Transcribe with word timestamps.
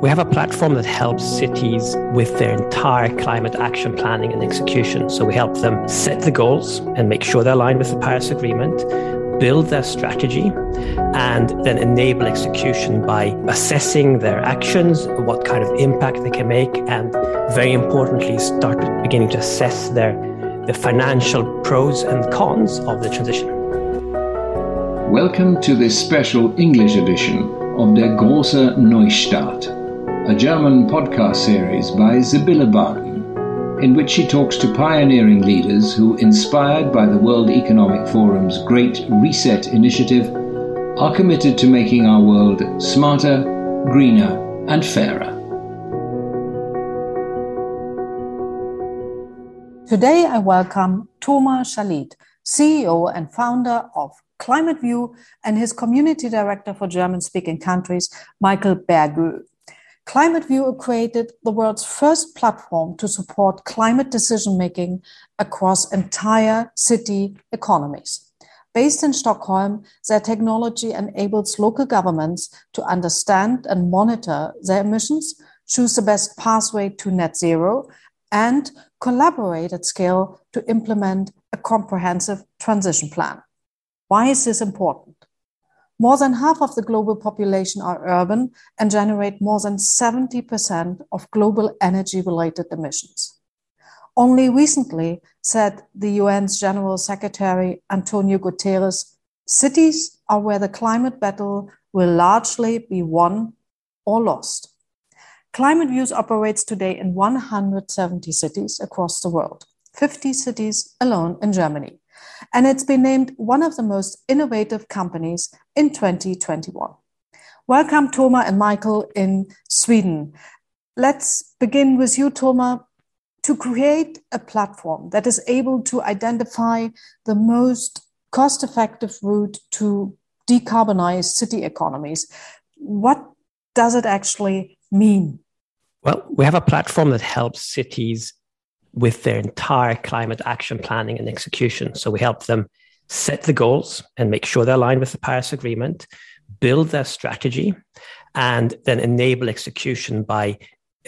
We 0.00 0.08
have 0.08 0.18
a 0.18 0.24
platform 0.24 0.76
that 0.76 0.86
helps 0.86 1.22
cities 1.22 1.94
with 2.14 2.38
their 2.38 2.56
entire 2.56 3.14
climate 3.18 3.54
action 3.56 3.94
planning 3.94 4.32
and 4.32 4.42
execution. 4.42 5.10
So 5.10 5.26
we 5.26 5.34
help 5.34 5.58
them 5.58 5.86
set 5.90 6.22
the 6.22 6.30
goals 6.30 6.78
and 6.96 7.06
make 7.06 7.22
sure 7.22 7.44
they're 7.44 7.52
aligned 7.52 7.80
with 7.80 7.90
the 7.90 7.98
Paris 7.98 8.30
Agreement, 8.30 8.78
build 9.38 9.66
their 9.66 9.82
strategy, 9.82 10.52
and 11.12 11.50
then 11.66 11.76
enable 11.76 12.22
execution 12.22 13.04
by 13.04 13.24
assessing 13.46 14.20
their 14.20 14.40
actions, 14.40 15.06
what 15.06 15.44
kind 15.44 15.62
of 15.62 15.78
impact 15.78 16.22
they 16.22 16.30
can 16.30 16.48
make, 16.48 16.74
and 16.88 17.12
very 17.52 17.74
importantly, 17.74 18.38
start 18.38 18.80
beginning 19.02 19.28
to 19.28 19.38
assess 19.38 19.90
their 19.90 20.14
the 20.66 20.72
financial 20.72 21.60
pros 21.60 22.04
and 22.04 22.32
cons 22.32 22.78
of 22.80 23.02
the 23.02 23.10
transition. 23.10 23.48
Welcome 25.10 25.60
to 25.60 25.74
this 25.74 26.00
special 26.00 26.58
English 26.58 26.96
edition 26.96 27.42
of 27.76 27.94
Der 27.94 28.16
große 28.16 28.78
Neustart 28.78 29.79
a 30.28 30.34
German 30.34 30.86
podcast 30.86 31.36
series 31.36 31.90
by 31.90 32.20
Sibylle 32.20 32.66
Barton, 32.66 33.82
in 33.82 33.94
which 33.94 34.10
she 34.10 34.28
talks 34.28 34.56
to 34.58 34.72
pioneering 34.74 35.40
leaders 35.40 35.94
who, 35.94 36.14
inspired 36.16 36.92
by 36.92 37.06
the 37.06 37.16
World 37.16 37.50
Economic 37.50 38.06
Forum's 38.06 38.62
Great 38.64 39.04
Reset 39.08 39.68
initiative, 39.68 40.28
are 40.98 41.16
committed 41.16 41.56
to 41.58 41.66
making 41.66 42.04
our 42.04 42.20
world 42.20 42.62
smarter, 42.80 43.42
greener, 43.90 44.66
and 44.68 44.84
fairer. 44.84 45.36
Today, 49.88 50.26
I 50.26 50.38
welcome 50.38 51.08
Thomas 51.20 51.74
Shalit, 51.74 52.12
CEO 52.44 53.10
and 53.12 53.32
founder 53.32 53.88
of 53.96 54.12
ClimateView, 54.38 55.14
and 55.44 55.56
his 55.56 55.72
community 55.72 56.28
director 56.28 56.74
for 56.74 56.86
German 56.86 57.22
speaking 57.22 57.58
countries, 57.58 58.10
Michael 58.38 58.76
Bergöö. 58.76 59.40
ClimateView 60.10 60.76
created 60.76 61.30
the 61.44 61.52
world's 61.52 61.84
first 61.84 62.34
platform 62.34 62.96
to 62.96 63.06
support 63.06 63.64
climate 63.64 64.10
decision 64.10 64.58
making 64.58 65.00
across 65.38 65.92
entire 65.92 66.72
city 66.74 67.36
economies. 67.52 68.32
Based 68.74 69.04
in 69.04 69.12
Stockholm, 69.12 69.84
their 70.08 70.18
technology 70.18 70.90
enables 70.90 71.60
local 71.60 71.86
governments 71.86 72.52
to 72.72 72.82
understand 72.82 73.66
and 73.66 73.88
monitor 73.88 74.52
their 74.62 74.80
emissions, 74.80 75.40
choose 75.68 75.94
the 75.94 76.02
best 76.02 76.36
pathway 76.36 76.88
to 76.88 77.12
net 77.12 77.36
zero, 77.36 77.88
and 78.32 78.72
collaborate 79.00 79.72
at 79.72 79.84
scale 79.84 80.40
to 80.52 80.68
implement 80.68 81.30
a 81.52 81.56
comprehensive 81.56 82.42
transition 82.58 83.10
plan. 83.10 83.40
Why 84.08 84.26
is 84.26 84.44
this 84.44 84.60
important? 84.60 85.09
More 86.00 86.16
than 86.16 86.32
half 86.32 86.62
of 86.62 86.74
the 86.76 86.82
global 86.82 87.14
population 87.14 87.82
are 87.82 88.08
urban 88.08 88.52
and 88.78 88.90
generate 88.90 89.42
more 89.42 89.60
than 89.60 89.76
70% 89.76 91.02
of 91.12 91.30
global 91.30 91.76
energy 91.82 92.22
related 92.22 92.68
emissions. 92.70 93.38
Only 94.16 94.48
recently, 94.48 95.20
said 95.42 95.82
the 95.94 96.18
UN's 96.20 96.58
General 96.58 96.96
Secretary 96.96 97.82
Antonio 97.92 98.38
Guterres, 98.38 99.14
cities 99.46 100.22
are 100.26 100.40
where 100.40 100.58
the 100.58 100.70
climate 100.70 101.20
battle 101.20 101.70
will 101.92 102.14
largely 102.14 102.78
be 102.78 103.02
won 103.02 103.52
or 104.06 104.22
lost. 104.22 104.74
ClimateViews 105.52 106.12
operates 106.12 106.64
today 106.64 106.98
in 106.98 107.12
170 107.12 108.32
cities 108.32 108.80
across 108.82 109.20
the 109.20 109.28
world, 109.28 109.66
50 109.94 110.32
cities 110.32 110.96
alone 110.98 111.36
in 111.42 111.52
Germany 111.52 111.99
and 112.52 112.66
it's 112.66 112.84
been 112.84 113.02
named 113.02 113.32
one 113.36 113.62
of 113.62 113.76
the 113.76 113.82
most 113.82 114.22
innovative 114.28 114.88
companies 114.88 115.52
in 115.76 115.90
2021. 115.90 116.90
Welcome, 117.66 118.10
Tomer 118.10 118.44
and 118.46 118.58
Michael 118.58 119.10
in 119.14 119.46
Sweden. 119.68 120.32
Let's 120.96 121.54
begin 121.60 121.96
with 121.96 122.18
you, 122.18 122.30
Tomer. 122.30 122.84
To 123.44 123.56
create 123.56 124.18
a 124.32 124.38
platform 124.38 125.10
that 125.10 125.26
is 125.26 125.42
able 125.46 125.80
to 125.84 126.02
identify 126.02 126.88
the 127.24 127.34
most 127.34 128.02
cost 128.32 128.62
effective 128.62 129.16
route 129.22 129.58
to 129.72 130.16
decarbonize 130.48 131.24
city 131.24 131.64
economies, 131.64 132.30
what 132.76 133.24
does 133.74 133.94
it 133.94 134.04
actually 134.04 134.78
mean? 134.90 135.38
Well, 136.02 136.26
we 136.28 136.44
have 136.44 136.54
a 136.54 136.60
platform 136.60 137.10
that 137.10 137.20
helps 137.20 137.62
cities 137.62 138.32
with 138.92 139.22
their 139.22 139.38
entire 139.38 139.94
climate 139.94 140.40
action 140.44 140.78
planning 140.78 141.18
and 141.18 141.28
execution. 141.28 141.94
So 141.94 142.10
we 142.10 142.20
help 142.20 142.46
them 142.46 142.66
set 143.08 143.42
the 143.42 143.52
goals 143.52 144.02
and 144.16 144.30
make 144.30 144.44
sure 144.44 144.64
they're 144.64 144.74
aligned 144.74 145.00
with 145.00 145.12
the 145.12 145.18
Paris 145.18 145.52
Agreement, 145.52 146.06
build 146.60 146.88
their 146.88 147.04
strategy, 147.04 147.74
and 148.34 148.74
then 148.84 149.00
enable 149.00 149.48
execution 149.48 150.22
by 150.22 150.58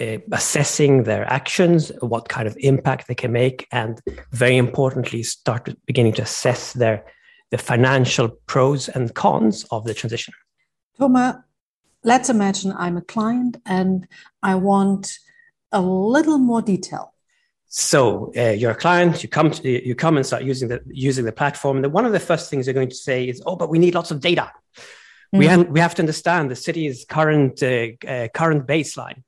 uh, 0.00 0.18
assessing 0.32 1.04
their 1.04 1.24
actions, 1.30 1.92
what 2.00 2.28
kind 2.28 2.48
of 2.48 2.56
impact 2.58 3.08
they 3.08 3.14
can 3.14 3.30
make, 3.30 3.66
and 3.70 4.00
very 4.32 4.56
importantly, 4.56 5.22
start 5.22 5.68
beginning 5.86 6.14
to 6.14 6.22
assess 6.22 6.72
their 6.72 7.04
the 7.50 7.58
financial 7.58 8.30
pros 8.46 8.88
and 8.88 9.14
cons 9.14 9.64
of 9.70 9.84
the 9.84 9.92
transition. 9.92 10.32
Thomas, 10.98 11.36
let's 12.02 12.30
imagine 12.30 12.72
I'm 12.72 12.96
a 12.96 13.02
client 13.02 13.58
and 13.66 14.08
I 14.42 14.54
want 14.54 15.18
a 15.70 15.82
little 15.82 16.38
more 16.38 16.62
detail 16.62 17.11
so 17.74 18.30
uh, 18.36 18.50
you're 18.50 18.72
a 18.72 18.74
client, 18.74 19.22
you 19.22 19.30
come 19.30 19.50
to, 19.50 19.88
you 19.88 19.94
come 19.94 20.18
and 20.18 20.26
start 20.26 20.42
using 20.42 20.68
the 20.68 20.82
using 20.86 21.24
the 21.24 21.32
platform. 21.32 21.82
And 21.82 21.90
one 21.90 22.04
of 22.04 22.12
the 22.12 22.20
first 22.20 22.50
things 22.50 22.66
you're 22.66 22.74
going 22.74 22.90
to 22.90 22.94
say 22.94 23.26
is, 23.26 23.42
"Oh, 23.46 23.56
but 23.56 23.70
we 23.70 23.78
need 23.78 23.94
lots 23.94 24.10
of 24.10 24.20
data. 24.20 24.52
Mm-hmm. 24.76 25.38
We 25.38 25.46
have 25.46 25.68
we 25.68 25.80
have 25.80 25.94
to 25.94 26.02
understand 26.02 26.50
the 26.50 26.56
city's 26.56 27.06
current 27.06 27.62
uh, 27.62 27.86
uh, 28.06 28.28
current 28.28 28.66
baseline." 28.66 29.22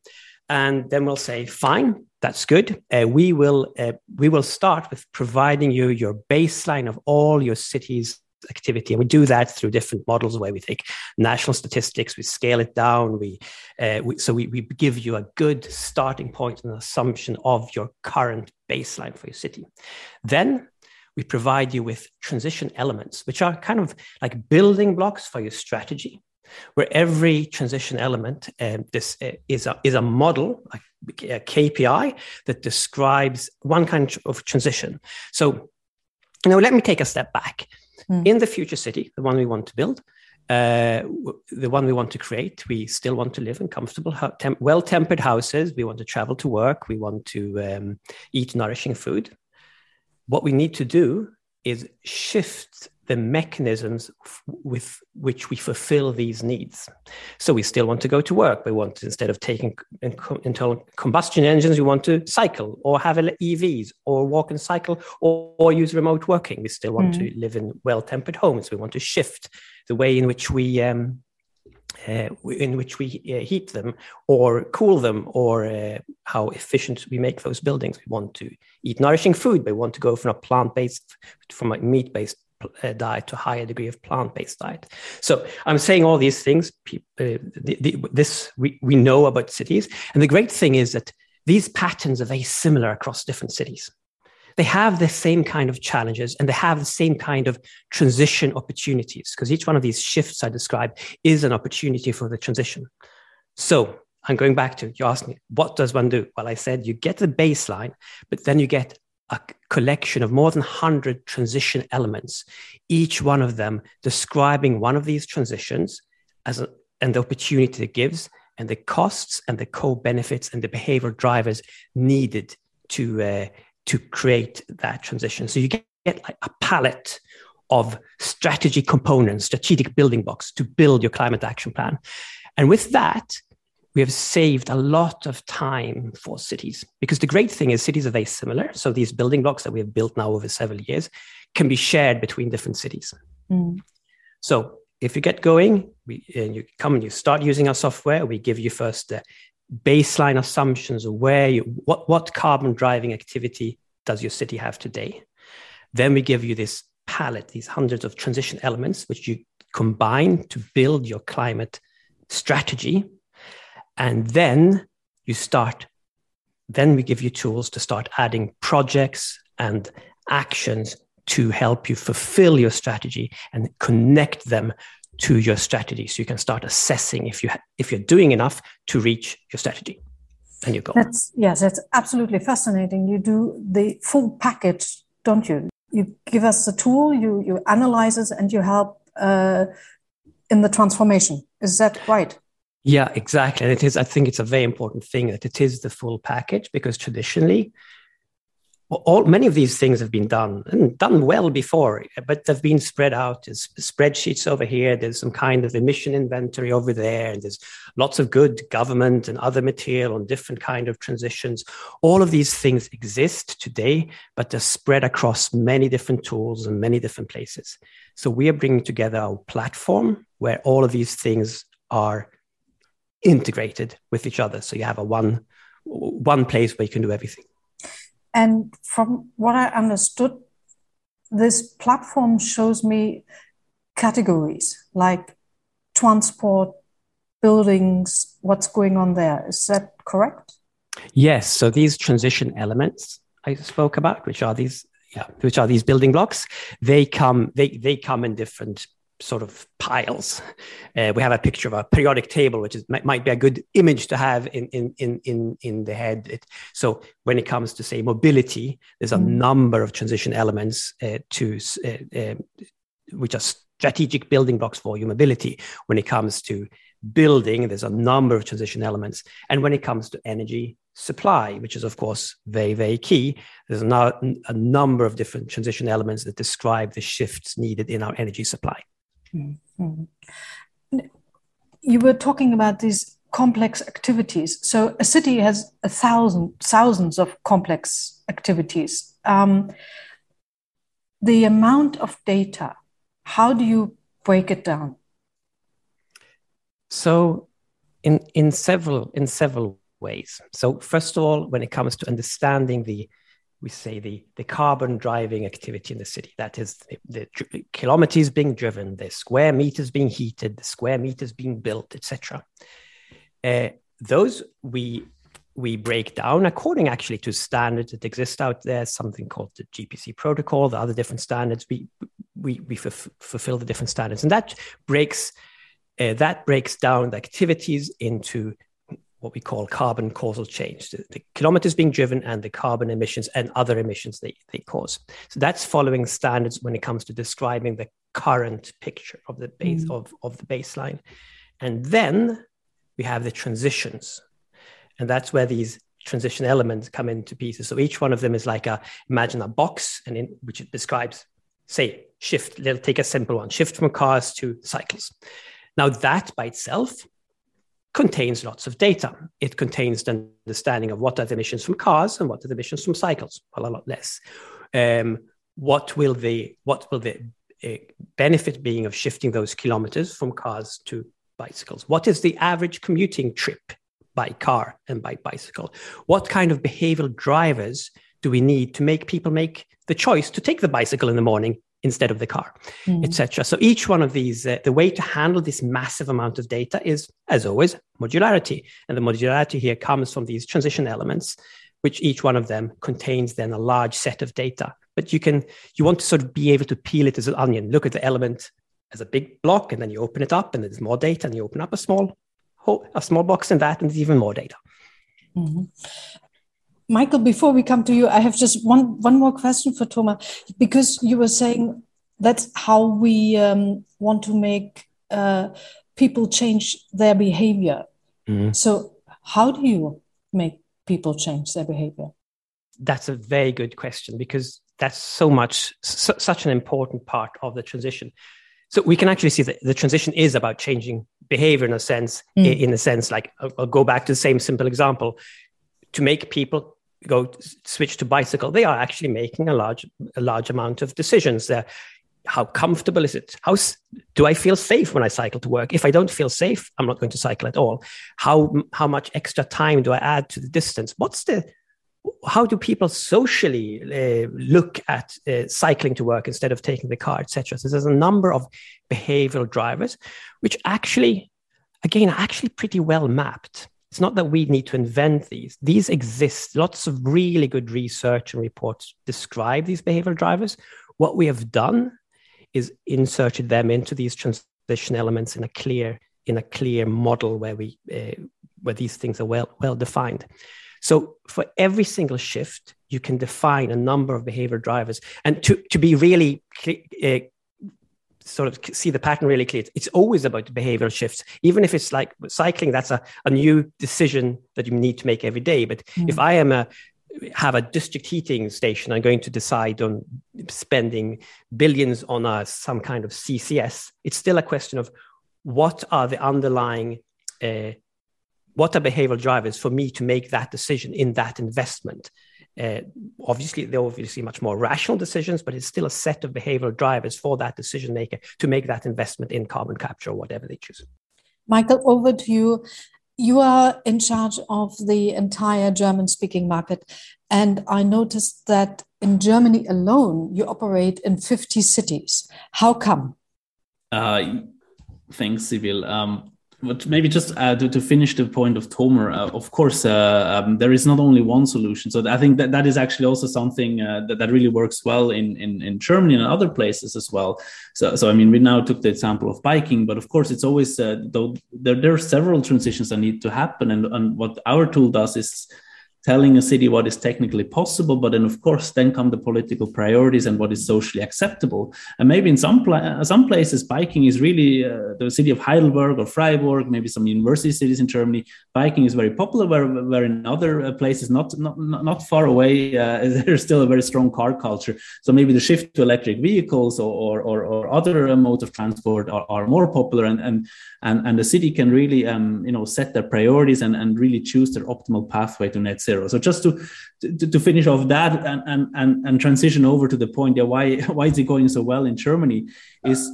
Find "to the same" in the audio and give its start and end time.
434.07-434.41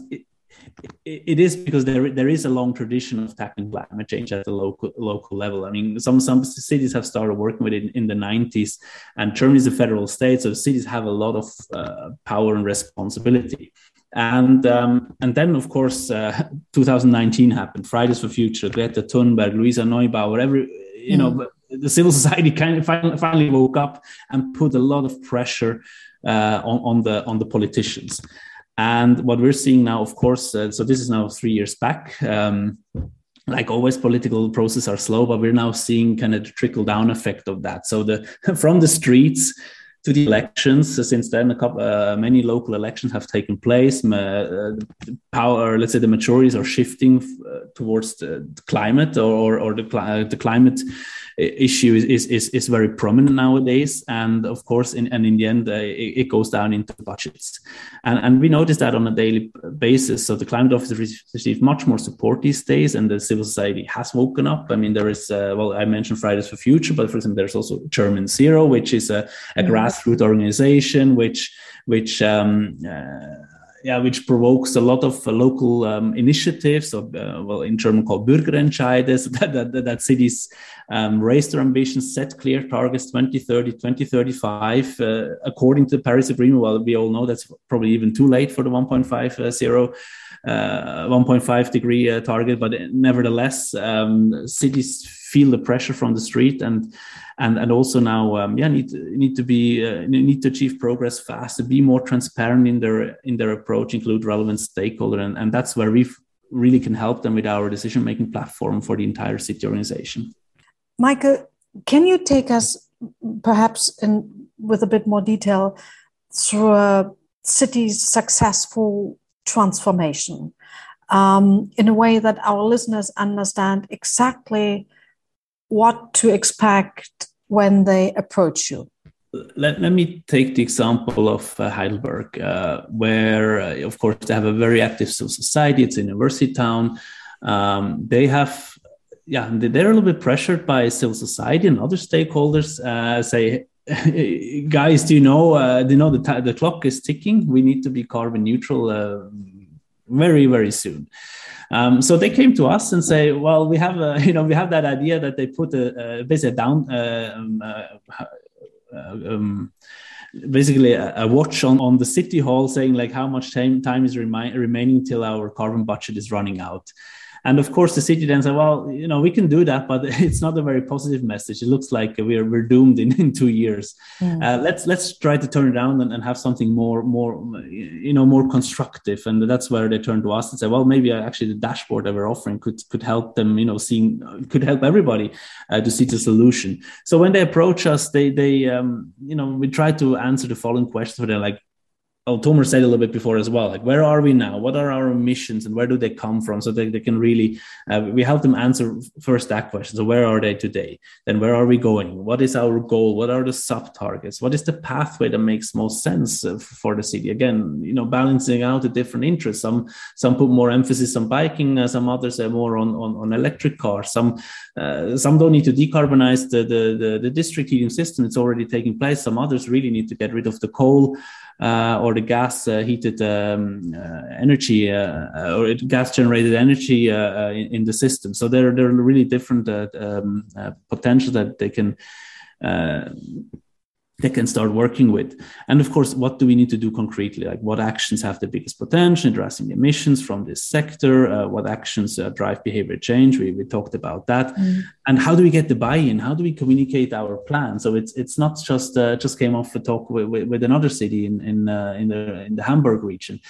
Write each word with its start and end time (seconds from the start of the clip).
it, 1.05 1.23
it 1.27 1.41
is 1.41 1.57
because 1.57 1.85
there 1.85 2.11
there 2.11 2.29
is 2.29 2.45
a 2.45 2.49
long 2.49 2.73
tradition 2.75 3.23
of 3.23 3.37
tackling 3.37 3.71
climate 3.71 4.09
change 4.09 4.33
at 4.33 4.45
the 4.45 4.53
local 4.53 4.93
local 4.97 5.37
level. 5.37 5.65
I 5.65 5.71
mean, 5.71 5.99
some 6.01 6.21
some 6.21 6.45
cities 6.45 6.93
have 6.93 7.07
started 7.07 7.35
working 7.35 7.65
with 7.65 7.73
it 7.73 7.85
in, 7.85 7.91
in 7.91 8.07
the 8.07 8.15
90s, 8.15 8.79
and 9.17 9.35
Germany 9.35 9.59
is 9.59 9.67
a 9.67 9.71
federal 9.71 10.07
state, 10.07 10.43
so 10.43 10.55
cities 10.55 10.87
have 10.87 11.05
a 11.05 11.11
lot 11.11 11.37
of 11.37 11.47
uh, 11.73 12.11
power 12.25 12.55
and 12.55 12.65
responsibility. 12.65 13.73
And 14.15 14.67
um, 14.67 15.17
and 15.21 15.35
then 15.35 15.55
of 15.55 15.69
course, 15.69 16.11
uh, 16.11 16.49
2019 16.73 17.51
happened. 17.51 17.87
Fridays 17.87 18.21
for 18.21 18.29
Future, 18.29 18.69
Greta 18.69 19.03
Thunberg, 19.03 19.55
Luisa 19.55 19.83
Neubauer, 19.83 20.41
every 20.41 20.63
you 20.97 21.17
mm. 21.17 21.19
know 21.19 21.49
the 21.71 21.89
civil 21.89 22.13
society 22.13 22.51
kind 22.51 22.77
of 22.79 22.87
finally, 22.87 23.51
woke 23.51 23.77
up 23.77 24.05
and 24.31 24.55
put 24.55 24.75
a 24.75 24.79
lot 24.79 25.05
of 25.05 25.23
pressure 25.23 25.83
uh, 26.27 26.61
on, 26.65 26.81
on 26.81 27.03
the 27.03 27.25
on 27.27 27.39
the 27.39 27.47
politicians. 27.47 28.21
And 28.79 29.21
what 29.25 29.41
we're 29.41 29.53
seeing 29.53 29.85
now, 29.85 30.01
of 30.01 30.17
course, 30.17 30.55
uh, 30.55 30.71
so 30.71 30.85
this 30.85 31.01
is 31.01 31.11
now 31.11 31.29
three 31.29 31.53
years 31.53 31.75
back. 31.75 32.21
Um, 32.23 32.79
like 33.47 33.71
always, 33.71 33.99
political 33.99 34.49
processes 34.49 34.89
are 34.89 34.97
slow, 34.97 35.27
but 35.27 35.41
we're 35.41 35.53
now 35.53 35.73
seeing 35.73 36.17
kind 36.17 36.35
of 36.35 36.45
the 36.45 36.51
trickle 36.51 36.85
down 36.85 37.11
effect 37.11 37.49
of 37.49 37.63
that. 37.63 37.87
So 37.87 38.03
the 38.03 38.27
from 38.57 38.81
the 38.81 38.89
streets 38.89 39.55
to 40.05 40.13
the 40.13 40.27
elections. 40.27 40.97
So 40.97 41.03
since 41.03 41.31
then, 41.31 41.51
a 41.51 41.55
couple, 41.55 41.81
uh, 41.81 42.17
many 42.17 42.43
local 42.43 42.75
elections 42.75 43.13
have 43.13 43.27
taken 43.27 43.57
place. 43.57 44.05
Uh, 44.05 44.77
power, 45.33 45.79
let's 45.79 45.93
say, 45.93 45.99
the 45.99 46.07
majorities 46.07 46.57
are 46.57 46.65
shifting 46.65 47.23
uh, 47.47 47.67
towards 47.75 48.17
the, 48.17 48.49
climate 48.67 49.17
or, 49.17 49.59
or, 49.59 49.75
the, 49.75 49.83
the 50.29 50.37
climate 50.37 50.81
issue 51.41 51.95
is, 51.95 52.27
is, 52.27 52.49
is 52.51 52.69
very 52.69 52.89
prominent 52.89 53.35
nowadays. 53.35 54.05
And 54.09 54.47
of 54.47 54.65
course, 54.65 54.95
in, 54.95 55.13
and 55.13 55.25
in 55.25 55.37
the 55.37 55.47
end, 55.47 55.69
uh, 55.69 55.73
it, 55.73 56.13
it, 56.17 56.29
goes 56.29 56.51
down 56.51 56.73
into 56.73 56.95
budgets. 57.03 57.61
And, 58.05 58.19
and 58.19 58.41
we 58.41 58.49
notice 58.49 58.77
that 58.79 58.95
on 58.95 59.07
a 59.07 59.11
daily 59.11 59.51
basis. 59.79 60.27
So 60.27 60.37
the 60.37 60.45
climate 60.45 60.73
office 60.73 60.93
receives 61.33 61.61
much 61.61 61.87
more 61.87 61.99
support 61.99 62.43
these 62.43 62.63
days, 62.63 62.95
and 62.95 63.11
the 63.11 63.19
civil 63.19 63.45
society 63.45 63.85
has 63.85 64.15
woken 64.15 64.47
up. 64.47 64.67
I 64.71 64.77
mean, 64.77 64.93
there 64.93 65.09
is, 65.09 65.31
uh, 65.31 65.55
well, 65.57 65.73
I 65.73 65.85
mentioned 65.85 66.19
Fridays 66.21 66.49
for 66.49 66.57
Future, 66.57 66.95
but 66.95 67.11
for 67.11 67.17
example, 67.17 67.37
there's 67.37 67.55
also 67.55 67.81
German 67.89 68.27
Zero, 68.27 68.67
which 68.67 68.93
is 68.93 69.11
a, 69.11 69.19
a 69.57 69.63
mm-hmm. 69.63 69.67
Grassroots 69.91 70.21
organization, 70.21 71.17
which, 71.17 71.55
which, 71.87 72.23
um, 72.23 72.79
uh, 72.89 73.47
yeah, 73.83 73.97
which 73.97 74.27
provokes 74.27 74.77
a 74.77 74.81
lot 74.81 75.03
of 75.05 75.27
uh, 75.27 75.33
local 75.33 75.85
um, 75.85 76.15
initiatives, 76.15 76.93
or, 76.93 77.05
uh, 77.17 77.43
well, 77.43 77.63
in 77.63 77.79
German 77.79 78.05
called 78.05 78.29
Bürgerentscheide, 78.29 79.07
that, 79.41 79.53
that, 79.53 79.85
that 79.85 80.03
cities 80.03 80.53
um, 80.91 81.21
raise 81.21 81.51
their 81.51 81.61
ambitions, 81.61 82.15
set 82.15 82.37
clear 82.39 82.69
targets 82.69 83.07
2030, 83.07 83.73
2035, 83.73 85.01
uh, 85.01 85.29
according 85.45 85.87
to 85.87 85.97
the 85.97 86.03
Paris 86.03 86.29
Agreement. 86.29 86.61
Well, 86.61 86.85
we 86.85 86.97
all 86.97 87.11
know 87.11 87.25
that's 87.27 87.51
probably 87.69 87.91
even 87.91 88.15
too 88.15 88.27
late 88.27 88.53
for 88.53 88.63
the 88.63 88.71
1.5 88.71 89.41
uh, 89.41 89.51
zero. 89.51 89.89
Uh, 89.89 89.93
1.5 90.47 91.71
degree 91.71 92.11
uh, 92.11 92.21
target, 92.21 92.59
but 92.59 92.73
nevertheless, 92.93 93.75
um, 93.75 94.47
cities 94.47 95.07
feel 95.31 95.51
the 95.51 95.59
pressure 95.59 95.93
from 95.93 96.15
the 96.15 96.21
street 96.21 96.61
and 96.61 96.93
and 97.39 97.59
and 97.59 97.71
also 97.71 98.01
now 98.01 98.37
um, 98.37 98.59
yeah 98.59 98.69
need 98.69 98.91
need 98.93 99.37
to 99.37 99.43
be 99.43 99.87
uh, 99.87 100.07
need 100.09 100.43
to 100.43 100.49
achieve 100.49 100.79
progress 100.79 101.21
faster, 101.21 101.63
be 101.63 101.81
more 101.81 102.01
transparent 102.01 102.67
in 102.67 102.81
their 102.81 103.17
in 103.25 103.37
their 103.37 103.53
approach 103.53 103.95
include 103.95 104.25
relevant 104.25 104.59
stakeholder 104.61 105.21
and, 105.21 105.39
and 105.39 105.53
that's 105.53 105.77
where 105.77 105.91
we 105.91 106.05
really 106.51 106.81
can 106.81 106.95
help 106.95 107.23
them 107.23 107.35
with 107.37 107.47
our 107.47 107.71
decision 107.71 108.03
making 108.03 108.33
platform 108.33 108.81
for 108.81 108.97
the 108.97 109.05
entire 109.05 109.39
city 109.39 109.67
organization. 109.67 110.35
Michael 110.99 111.49
can 111.87 112.07
you 112.07 112.19
take 112.19 112.51
us 112.51 112.89
perhaps 113.43 113.97
in 114.03 114.49
with 114.59 114.83
a 114.83 114.87
bit 114.87 115.07
more 115.07 115.23
detail 115.23 115.79
through 116.35 116.73
a 116.73 117.11
city's 117.43 118.03
successful 118.03 119.19
transformation 119.55 120.53
um, 121.11 121.71
in 121.77 121.89
a 121.89 121.95
way 122.03 122.19
that 122.19 122.39
our 122.45 122.63
listeners 122.63 123.11
understand 123.17 123.87
exactly 123.91 124.87
what 125.69 125.97
to 126.15 126.31
expect 126.31 127.29
when 127.49 127.85
they 127.85 128.13
approach 128.15 128.71
you? 128.71 128.89
Let, 129.57 129.81
let 129.81 129.93
me 129.93 130.23
take 130.27 130.57
the 130.57 130.63
example 130.63 131.29
of 131.29 131.59
uh, 131.61 131.71
Heidelberg, 131.71 132.41
uh, 132.41 132.83
where, 132.89 133.61
uh, 133.61 133.87
of 133.87 133.99
course, 133.99 134.17
they 134.27 134.35
have 134.35 134.45
a 134.45 134.53
very 134.53 134.81
active 134.81 135.09
civil 135.09 135.29
society. 135.29 135.85
It's 135.85 135.99
a 135.99 136.03
university 136.03 136.53
town. 136.53 136.99
Um, 137.43 138.07
they 138.09 138.27
have, 138.27 138.53
yeah, 139.27 139.49
they're 139.53 139.91
a 139.91 139.95
little 139.95 140.13
bit 140.13 140.21
pressured 140.21 140.67
by 140.67 140.89
civil 140.89 141.15
society 141.15 141.69
and 141.69 141.79
other 141.79 141.97
stakeholders. 141.97 142.81
Uh, 142.81 143.23
say, 143.23 143.67
guys, 144.69 145.05
do 145.05 145.15
you 145.15 145.21
know? 145.21 145.55
Uh, 145.55 145.83
do 145.83 145.91
you 145.91 145.99
know 145.99 146.11
the 146.11 146.41
the 146.41 146.55
clock 146.55 146.85
is 146.85 147.01
ticking? 147.01 147.47
We 147.47 147.63
need 147.63 147.83
to 147.83 147.91
be 147.91 148.05
carbon 148.05 148.45
neutral 148.45 148.91
uh, 148.91 149.29
very, 150.11 150.47
very 150.47 150.71
soon. 150.71 151.09
Um, 151.71 152.03
so 152.03 152.17
they 152.17 152.31
came 152.31 152.53
to 152.55 152.67
us 152.67 152.93
and 152.93 153.05
say, 153.05 153.31
well, 153.33 153.67
we 153.67 153.77
have 153.79 154.01
a, 154.01 154.21
you 154.25 154.33
know, 154.33 154.43
we 154.43 154.55
have 154.55 154.71
that 154.71 154.85
idea 154.85 155.21
that 155.21 155.37
they 155.37 155.47
put 155.47 155.73
a, 155.75 156.21
a 156.21 156.25
basically 156.25 156.53
a 156.53 156.57
down, 156.57 156.91
uh, 156.91 157.33
um, 157.37 157.63
uh, 157.65 157.85
uh, 158.93 159.35
um, 159.35 159.73
basically 160.51 160.93
a, 160.95 161.15
a, 161.17 161.27
watch 161.27 161.63
on, 161.63 161.79
on 161.81 161.99
the 161.99 162.05
city 162.05 162.39
hall 162.39 162.67
saying 162.67 162.95
like 162.95 163.13
how 163.13 163.27
much 163.27 163.55
time, 163.55 163.81
time 163.83 164.05
is 164.05 164.17
remi- 164.19 164.57
remaining 164.57 165.05
till 165.05 165.23
our 165.23 165.49
carbon 165.49 165.85
budget 165.85 166.17
is 166.17 166.33
running 166.33 166.61
out. 166.61 166.93
And 167.45 167.59
of 167.59 167.73
course, 167.73 167.95
the 167.95 168.01
city 168.01 168.27
then 168.27 168.43
said, 168.43 168.55
well, 168.55 168.91
you 168.91 169.09
know, 169.09 169.21
we 169.21 169.31
can 169.31 169.47
do 169.47 169.65
that, 169.65 169.89
but 169.89 170.05
it's 170.05 170.41
not 170.41 170.57
a 170.59 170.63
very 170.63 170.83
positive 170.83 171.23
message. 171.23 171.63
It 171.63 171.69
looks 171.69 171.93
like 171.93 172.17
we're, 172.19 172.49
we're 172.49 172.63
doomed 172.63 172.99
in, 172.99 173.19
in 173.21 173.33
two 173.33 173.49
years. 173.49 173.95
Mm. 174.21 174.43
Uh, 174.43 174.63
let's 174.63 174.87
let's 174.87 175.17
try 175.17 175.37
to 175.37 175.49
turn 175.49 175.69
it 175.69 175.77
around 175.77 176.01
and, 176.01 176.13
and, 176.13 176.21
have 176.23 176.37
something 176.37 176.75
more 176.75 177.03
more 177.03 177.43
you 177.67 178.13
know 178.13 178.27
more 178.27 178.49
constructive. 178.49 179.23
And 179.27 179.49
that's 179.49 179.71
where 179.71 179.89
they 179.89 179.99
turn 179.99 180.23
to 180.23 180.33
us 180.33 180.51
and 180.51 180.59
say, 180.59 180.67
well, 180.67 180.85
maybe 180.85 181.11
actually 181.13 181.49
the 181.49 181.59
dashboard 181.59 182.05
that 182.05 182.15
we're 182.15 182.31
offering 182.31 182.59
could 182.59 182.81
could 182.91 183.03
help 183.03 183.37
them, 183.37 183.59
you 183.59 183.65
know, 183.65 183.79
seeing 183.79 184.21
could 184.51 184.63
help 184.63 184.83
everybody 184.83 185.33
uh, 185.71 185.81
to 185.81 185.91
see 185.91 186.05
the 186.05 186.19
solution. 186.19 186.83
So 187.05 187.19
when 187.19 187.33
they 187.33 187.41
approach 187.41 187.87
us, 187.87 188.11
they 188.11 188.31
they 188.31 188.69
um, 188.69 189.13
you 189.25 189.35
know 189.35 189.49
we 189.49 189.69
try 189.69 189.93
to 189.93 190.17
answer 190.17 190.47
the 190.47 190.57
following 190.57 190.91
questions 190.91 191.17
for 191.17 191.27
them, 191.27 191.41
like 191.41 191.61
oh, 192.31 192.39
Tomer 192.39 192.65
said 192.65 192.83
a 192.83 192.87
little 192.87 192.99
bit 192.99 193.13
before 193.13 193.37
as 193.37 193.51
well, 193.51 193.69
like 193.69 193.83
where 193.83 194.05
are 194.05 194.21
we 194.21 194.33
now? 194.33 194.57
What 194.57 194.77
are 194.77 194.91
our 194.93 195.13
missions 195.13 195.67
and 195.67 195.75
where 195.75 195.89
do 195.89 195.99
they 195.99 196.11
come 196.11 196.41
from? 196.41 196.61
So 196.61 196.71
they, 196.71 196.89
they 196.89 197.01
can 197.01 197.19
really, 197.19 197.59
uh, 197.91 198.09
we 198.13 198.23
help 198.23 198.43
them 198.43 198.55
answer 198.55 198.97
first 199.21 199.49
that 199.49 199.71
question. 199.71 199.97
So 199.97 200.05
where 200.05 200.25
are 200.25 200.41
they 200.41 200.55
today? 200.55 201.01
Then 201.27 201.41
where 201.41 201.55
are 201.55 201.67
we 201.67 201.77
going? 201.77 202.25
What 202.25 202.41
is 202.41 202.55
our 202.55 202.79
goal? 202.79 203.17
What 203.17 203.31
are 203.31 203.43
the 203.43 203.53
sub 203.53 203.95
targets? 203.95 204.41
What 204.41 204.55
is 204.55 204.63
the 204.63 204.75
pathway 204.75 205.29
that 205.29 205.39
makes 205.39 205.75
most 205.75 206.05
sense 206.05 206.45
uh, 206.45 206.59
for 206.59 206.95
the 206.95 207.03
city? 207.03 207.31
Again, 207.31 207.83
you 207.83 207.95
know, 207.95 208.05
balancing 208.05 208.63
out 208.63 208.83
the 208.83 208.89
different 208.89 209.25
interests. 209.25 209.63
Some 209.63 209.89
some 210.15 210.37
put 210.37 210.51
more 210.51 210.71
emphasis 210.71 211.17
on 211.17 211.27
biking, 211.27 211.79
uh, 211.79 211.89
some 211.89 212.09
others 212.09 212.39
are 212.39 212.49
more 212.49 212.77
on, 212.79 212.95
on, 212.95 213.17
on 213.17 213.33
electric 213.33 213.77
cars. 213.79 214.13
Some 214.13 214.41
uh, 214.77 215.17
some 215.17 215.37
don't 215.39 215.53
need 215.53 215.65
to 215.65 215.73
decarbonize 215.73 216.49
the, 216.51 216.63
the, 216.63 216.97
the, 217.03 217.19
the 217.23 217.31
district 217.31 217.71
heating 217.71 217.91
system. 217.91 218.25
It's 218.25 218.37
already 218.37 218.67
taking 218.67 218.99
place. 218.99 219.23
Some 219.23 219.37
others 219.37 219.69
really 219.69 219.91
need 219.91 220.09
to 220.11 220.15
get 220.15 220.33
rid 220.33 220.47
of 220.47 220.61
the 220.61 220.69
coal 220.69 221.17
or 221.61 222.15
the 222.15 222.21
gas 222.21 222.67
uh, 222.67 222.81
heated 222.81 223.21
um, 223.21 223.95
uh, 223.95 224.23
energy 224.39 224.91
or 224.91 225.75
gas 225.87 226.15
generated 226.15 226.55
energy 226.55 227.09
in, 227.09 227.75
in, 227.75 227.85
the 227.85 227.93
system. 227.93 228.33
So 228.35 228.49
there, 228.49 228.73
there 228.75 228.87
are 228.87 228.93
really 228.93 229.25
different 229.25 229.69
um, 229.69 230.47
potential 230.89 231.33
that 231.33 231.59
they 231.59 231.69
can 231.69 231.97
they 234.21 234.31
can 234.31 234.47
start 234.47 234.73
working 234.73 235.13
with. 235.13 235.41
And 235.69 235.81
of 235.81 235.91
course, 235.91 236.15
what 236.15 236.39
do 236.39 236.47
we 236.47 236.55
need 236.55 236.71
to 236.71 236.77
do 236.77 236.91
concretely? 236.91 237.47
Like 237.47 237.61
what 237.61 237.81
actions 237.81 238.23
have 238.23 238.39
the 238.39 238.47
biggest 238.47 238.79
potential 238.79 239.31
addressing 239.31 239.71
emissions 239.71 240.23
from 240.23 240.45
this 240.45 240.63
sector? 240.63 241.31
Uh, 241.31 241.49
what 241.49 241.69
actions 241.69 242.19
uh, 242.19 242.31
drive 242.31 242.63
behavior 242.65 242.97
change? 242.97 243.39
We, 243.39 243.53
we 243.53 243.65
talked 243.65 243.95
about 243.95 244.27
that. 244.27 244.55
Mm. 244.57 244.83
And 245.11 245.19
how 245.19 245.35
do 245.35 245.43
we 245.43 245.51
get 245.51 245.67
the 245.67 245.75
buy-in? 245.75 246.21
How 246.21 246.35
do 246.35 246.45
we 246.45 246.53
communicate 246.53 247.13
our 247.13 247.37
plan? 247.37 247.81
So 247.81 247.97
it's 247.97 248.13
it's 248.23 248.39
not 248.39 248.53
just 248.71 248.97
uh, 248.97 249.17
just 249.17 249.41
came 249.41 249.57
off 249.57 249.75
a 249.75 249.81
talk 249.81 250.09
with, 250.09 250.27
with, 250.33 250.47
with 250.47 250.63
another 250.63 250.89
city 250.89 251.27
in 251.27 251.41
in, 251.41 251.69
uh, 251.69 251.95
in 251.99 252.07
the 252.13 252.23
in 252.49 252.55
the 252.55 252.63
Hamburg 252.63 253.03
region. 253.03 253.41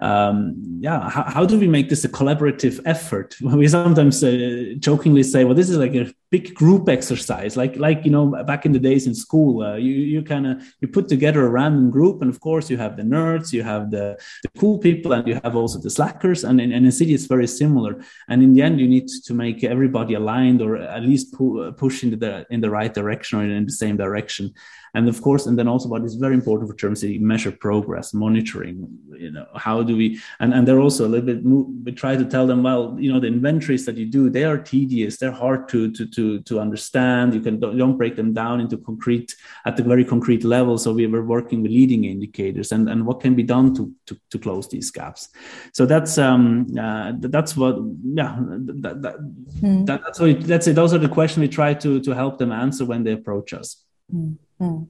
Um, 0.00 0.36
yeah, 0.78 1.10
how, 1.10 1.24
how, 1.24 1.44
do 1.44 1.58
we 1.58 1.66
make 1.66 1.88
this 1.88 2.04
a 2.04 2.08
collaborative 2.08 2.76
effort? 2.94 3.34
We 3.58 3.66
sometimes 3.66 4.22
uh, 4.22 4.74
jokingly 4.78 5.24
say, 5.24 5.42
well, 5.42 5.56
this 5.56 5.68
is 5.68 5.78
like 5.78 5.96
a 5.96 6.06
big 6.30 6.54
group 6.54 6.88
exercise, 6.88 7.56
like 7.56 7.74
like 7.76 8.04
you 8.04 8.12
know 8.12 8.24
back 8.44 8.62
in 8.66 8.72
the 8.72 8.78
days 8.78 9.06
in 9.08 9.14
school. 9.14 9.62
Uh, 9.62 9.76
you 9.76 9.94
you 10.14 10.22
kind 10.22 10.46
of 10.46 10.62
you 10.80 10.86
put 10.86 11.08
together 11.08 11.44
a 11.44 11.48
random 11.48 11.90
group 11.90 12.22
and 12.22 12.30
of 12.30 12.38
course 12.40 12.70
you 12.70 12.76
have 12.76 12.96
the 12.96 13.02
nerds 13.02 13.52
you 13.52 13.62
have 13.62 13.90
the, 13.90 14.16
the 14.42 14.50
cool 14.60 14.78
people 14.78 15.12
and 15.12 15.26
you 15.26 15.40
have 15.42 15.56
also 15.56 15.78
the 15.78 15.90
slackers 15.90 16.44
and 16.44 16.60
in, 16.60 16.70
in 16.72 16.92
city 16.92 17.14
it's 17.14 17.26
very 17.26 17.46
similar 17.46 17.92
and 18.28 18.42
in 18.42 18.52
the 18.54 18.62
end 18.62 18.78
you 18.78 18.88
need 18.88 19.08
to 19.08 19.32
make 19.34 19.64
everybody 19.64 20.14
aligned 20.14 20.60
or 20.60 20.76
at 20.76 21.02
least 21.08 21.32
pu- 21.34 21.60
uh, 21.62 21.70
push 21.72 22.02
in 22.04 22.10
the 22.18 22.46
in 22.50 22.60
the 22.60 22.70
right 22.70 22.92
direction 22.94 23.38
or 23.38 23.44
in 23.44 23.66
the 23.66 23.72
same 23.84 23.96
direction 23.96 24.52
and 24.98 25.08
of 25.08 25.18
course 25.26 25.46
and 25.46 25.56
then 25.58 25.68
also 25.72 25.88
what 25.88 26.02
is 26.08 26.14
very 26.26 26.36
important 26.40 26.68
for 26.68 26.76
German 26.82 26.96
city 26.96 27.18
measure 27.32 27.54
progress 27.66 28.12
monitoring 28.24 28.76
you 29.24 29.30
know 29.36 29.46
how 29.66 29.82
do 29.88 29.96
we 30.00 30.06
and, 30.40 30.50
and 30.54 30.62
they're 30.66 30.84
also 30.86 31.02
a 31.06 31.10
little 31.12 31.28
bit 31.30 31.38
we 31.86 31.92
try 31.92 32.14
to 32.22 32.26
tell 32.34 32.46
them 32.50 32.60
well 32.68 32.82
you 32.98 33.10
know 33.12 33.20
the 33.20 33.32
inventories 33.36 33.84
that 33.86 33.96
you 33.96 34.06
do 34.18 34.22
they 34.36 34.44
are 34.50 34.58
tedious 34.74 35.16
they're 35.16 35.40
hard 35.44 35.68
to 35.68 35.90
to 35.96 36.06
to, 36.18 36.40
to 36.40 36.60
understand. 36.60 37.34
You 37.34 37.40
can 37.40 37.60
don't 37.60 37.96
break 37.96 38.16
them 38.16 38.32
down 38.32 38.60
into 38.60 38.76
concrete 38.76 39.34
at 39.64 39.76
the 39.76 39.82
very 39.82 40.04
concrete 40.04 40.44
level. 40.44 40.78
So 40.78 40.92
we 40.92 41.06
were 41.06 41.24
working 41.24 41.62
with 41.62 41.70
leading 41.70 42.04
indicators 42.04 42.72
and 42.72 42.88
and 42.88 43.06
what 43.06 43.20
can 43.20 43.34
be 43.34 43.42
done 43.42 43.74
to 43.76 43.94
to, 44.06 44.16
to 44.30 44.38
close 44.38 44.68
these 44.68 44.90
gaps. 44.90 45.28
So 45.72 45.86
that's 45.86 46.18
um 46.18 46.66
uh, 46.78 47.12
that's 47.18 47.56
what 47.56 47.76
yeah 48.20 48.36
that, 48.84 49.02
that, 49.02 49.16
mm. 49.60 49.86
that, 49.86 50.00
that's 50.04 50.20
what 50.20 50.30
it. 50.30 50.74
Those 50.74 50.94
are 50.94 50.98
the 50.98 51.08
questions 51.08 51.42
we 51.42 51.48
try 51.48 51.74
to 51.74 52.00
to 52.00 52.10
help 52.14 52.38
them 52.38 52.52
answer 52.52 52.84
when 52.84 53.04
they 53.04 53.12
approach 53.12 53.52
us 53.52 53.84
mm. 54.12 54.36
Mm. 54.60 54.88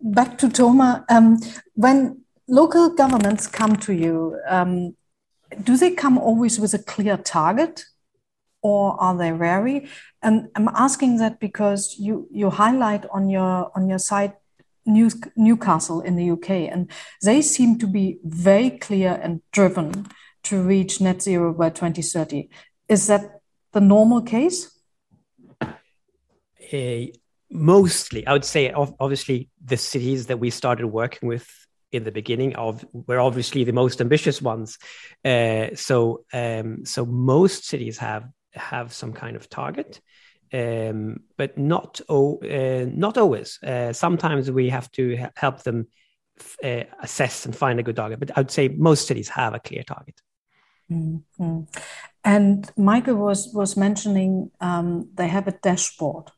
Back 0.00 0.38
to 0.38 0.48
Tomer, 0.48 1.04
um, 1.10 1.38
when 1.74 2.22
local 2.46 2.90
governments 2.90 3.46
come 3.46 3.76
to 3.76 3.92
you, 3.92 4.38
um, 4.48 4.96
do 5.62 5.76
they 5.76 5.92
come 5.92 6.18
always 6.18 6.60
with 6.60 6.74
a 6.74 6.78
clear 6.78 7.16
target 7.16 7.84
or 8.62 9.00
are 9.00 9.16
they 9.16 9.32
wary? 9.32 9.88
And 10.22 10.48
I'm 10.54 10.68
asking 10.68 11.18
that 11.18 11.40
because 11.40 11.96
you, 11.98 12.28
you 12.30 12.50
highlight 12.50 13.06
on 13.10 13.28
your, 13.28 13.70
on 13.74 13.88
your 13.88 13.98
site 13.98 14.34
New, 14.86 15.10
Newcastle 15.36 16.00
in 16.00 16.16
the 16.16 16.30
UK, 16.30 16.50
and 16.72 16.90
they 17.22 17.42
seem 17.42 17.78
to 17.78 17.86
be 17.86 18.18
very 18.24 18.70
clear 18.70 19.20
and 19.22 19.42
driven 19.52 20.06
to 20.44 20.62
reach 20.62 21.00
net 21.00 21.20
zero 21.20 21.52
by 21.52 21.68
2030. 21.68 22.48
Is 22.88 23.06
that 23.08 23.40
the 23.72 23.80
normal 23.80 24.22
case? 24.22 24.74
Uh, 25.60 25.72
mostly, 27.50 28.26
I 28.26 28.32
would 28.32 28.44
say, 28.44 28.72
obviously, 28.72 29.48
the 29.64 29.76
cities 29.76 30.26
that 30.26 30.38
we 30.38 30.50
started 30.50 30.86
working 30.86 31.28
with 31.28 31.48
in 31.90 32.04
the 32.04 32.12
beginning 32.12 32.54
of 32.56 32.84
were 32.92 33.20
obviously 33.20 33.64
the 33.64 33.72
most 33.72 34.00
ambitious 34.00 34.42
ones. 34.42 34.78
Uh, 35.24 35.68
so, 35.74 36.24
um, 36.32 36.84
so 36.84 37.06
most 37.06 37.66
cities 37.66 37.98
have 37.98 38.28
have 38.52 38.92
some 38.92 39.12
kind 39.12 39.36
of 39.36 39.48
target, 39.48 40.00
um, 40.52 41.20
but 41.36 41.56
not 41.56 42.00
oh, 42.08 42.38
uh, 42.38 42.86
not 42.92 43.16
always. 43.16 43.58
Uh, 43.62 43.92
sometimes 43.92 44.50
we 44.50 44.68
have 44.68 44.90
to 44.92 45.28
help 45.36 45.62
them 45.62 45.86
uh, 46.62 46.84
assess 47.00 47.46
and 47.46 47.56
find 47.56 47.80
a 47.80 47.82
good 47.82 47.96
target. 47.96 48.20
But 48.20 48.36
I 48.36 48.40
would 48.40 48.50
say 48.50 48.68
most 48.68 49.06
cities 49.06 49.28
have 49.30 49.54
a 49.54 49.60
clear 49.60 49.82
target. 49.82 50.20
Mm-hmm. 50.90 51.60
And 52.24 52.70
Michael 52.76 53.16
was 53.16 53.52
was 53.54 53.76
mentioning 53.76 54.50
um, 54.60 55.08
they 55.14 55.28
have 55.28 55.48
a 55.48 55.52
dashboard 55.52 56.30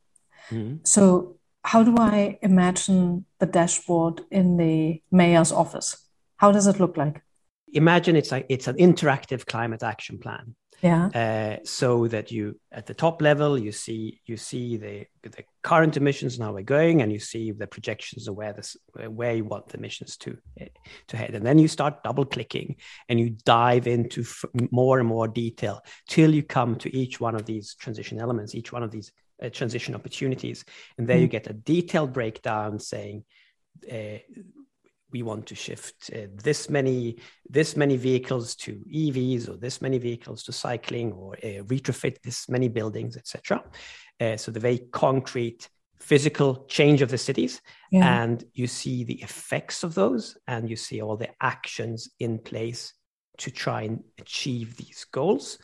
Mm-hmm. 0.51 0.77
So, 0.85 1.37
how 1.63 1.83
do 1.83 1.95
I 1.99 2.39
imagine 2.43 3.27
the 3.39 3.47
dashboard 3.47 4.23
in 4.31 4.57
the 4.57 5.03
mayor's 5.11 5.53
office? 5.53 5.97
How 6.37 6.53
does 6.53 6.67
it 6.67 6.81
look 6.81 6.97
like? 6.97 7.23
Imagine 7.73 8.17
it's 8.17 8.33
like 8.33 8.47
it's 8.49 8.67
an 8.67 8.77
interactive 8.77 9.47
climate 9.47 9.83
action 9.83 10.19
plan. 10.19 10.55
Yeah. 10.83 11.11
Uh, 11.15 11.65
so 11.65 12.09
that 12.09 12.33
you 12.33 12.59
at 12.73 12.87
the 12.87 12.95
top 12.95 13.21
level 13.21 13.59
you 13.59 13.71
see 13.71 14.21
you 14.25 14.39
see 14.39 14.79
the 14.79 15.07
the 15.23 15.45
current 15.63 15.99
emissions 15.99 16.37
and 16.37 16.45
how 16.45 16.53
we're 16.55 16.63
going, 16.63 17.03
and 17.03 17.13
you 17.13 17.19
see 17.19 17.53
the 17.53 17.67
projections 17.67 18.29
of 18.29 18.35
where 18.35 18.55
this 18.55 18.79
where 18.95 19.35
you 19.35 19.45
want 19.45 19.69
the 19.69 19.77
emissions 19.77 20.17
to 20.19 20.39
to 21.09 21.17
head, 21.17 21.35
and 21.35 21.45
then 21.45 21.59
you 21.59 21.69
start 21.69 22.03
double 22.03 22.25
clicking 22.25 22.77
and 23.11 23.21
you 23.21 23.37
dive 23.45 23.87
into 23.87 24.23
f- 24.23 24.45
more 24.71 24.99
and 24.99 25.07
more 25.07 25.29
detail 25.29 25.83
till 26.09 26.35
you 26.35 26.43
come 26.43 26.77
to 26.77 26.97
each 26.97 27.21
one 27.21 27.35
of 27.35 27.45
these 27.45 27.75
transition 27.75 28.19
elements, 28.19 28.55
each 28.55 28.73
one 28.73 28.83
of 28.83 28.91
these 28.91 29.13
uh, 29.43 29.49
transition 29.51 29.95
opportunities. 29.95 30.65
And 30.99 31.07
there 31.07 31.17
mm. 31.17 31.23
you 31.23 31.29
get 31.29 31.49
a 31.49 31.53
detailed 31.53 32.13
breakdown 32.13 32.79
saying, 32.79 33.25
uh, 33.91 34.19
we 35.13 35.23
want 35.23 35.47
to 35.47 35.55
shift 35.55 36.11
uh, 36.15 36.27
this 36.35 36.71
many 36.71 37.17
this 37.49 37.77
many 37.77 37.97
vehicles 37.97 38.55
to 38.55 38.81
EVs 38.93 39.49
or 39.49 39.57
this 39.57 39.83
many 39.83 39.99
vehicles 39.99 40.45
to 40.45 40.53
cycling 40.53 41.13
or 41.13 41.35
uh, 41.35 41.63
retrofit 41.65 42.23
this 42.23 42.49
many 42.49 42.69
buildings, 42.69 43.17
etc. 43.17 43.63
Uh, 44.21 44.37
so 44.37 44.51
the 44.51 44.61
very 44.61 44.79
concrete 44.93 45.69
physical 45.99 46.65
change 46.67 47.03
of 47.03 47.11
the 47.11 47.19
cities, 47.19 47.61
yeah. 47.91 48.23
and 48.23 48.45
you 48.55 48.67
see 48.67 49.05
the 49.05 49.23
effects 49.23 49.83
of 49.83 49.95
those, 49.95 50.37
and 50.47 50.71
you 50.71 50.77
see 50.77 51.03
all 51.03 51.17
the 51.17 51.29
actions 51.41 52.09
in 52.19 52.39
place 52.39 52.95
to 53.39 53.51
try 53.51 53.83
and 53.83 54.03
achieve 54.19 54.77
these 54.77 55.07
goals, 55.13 55.59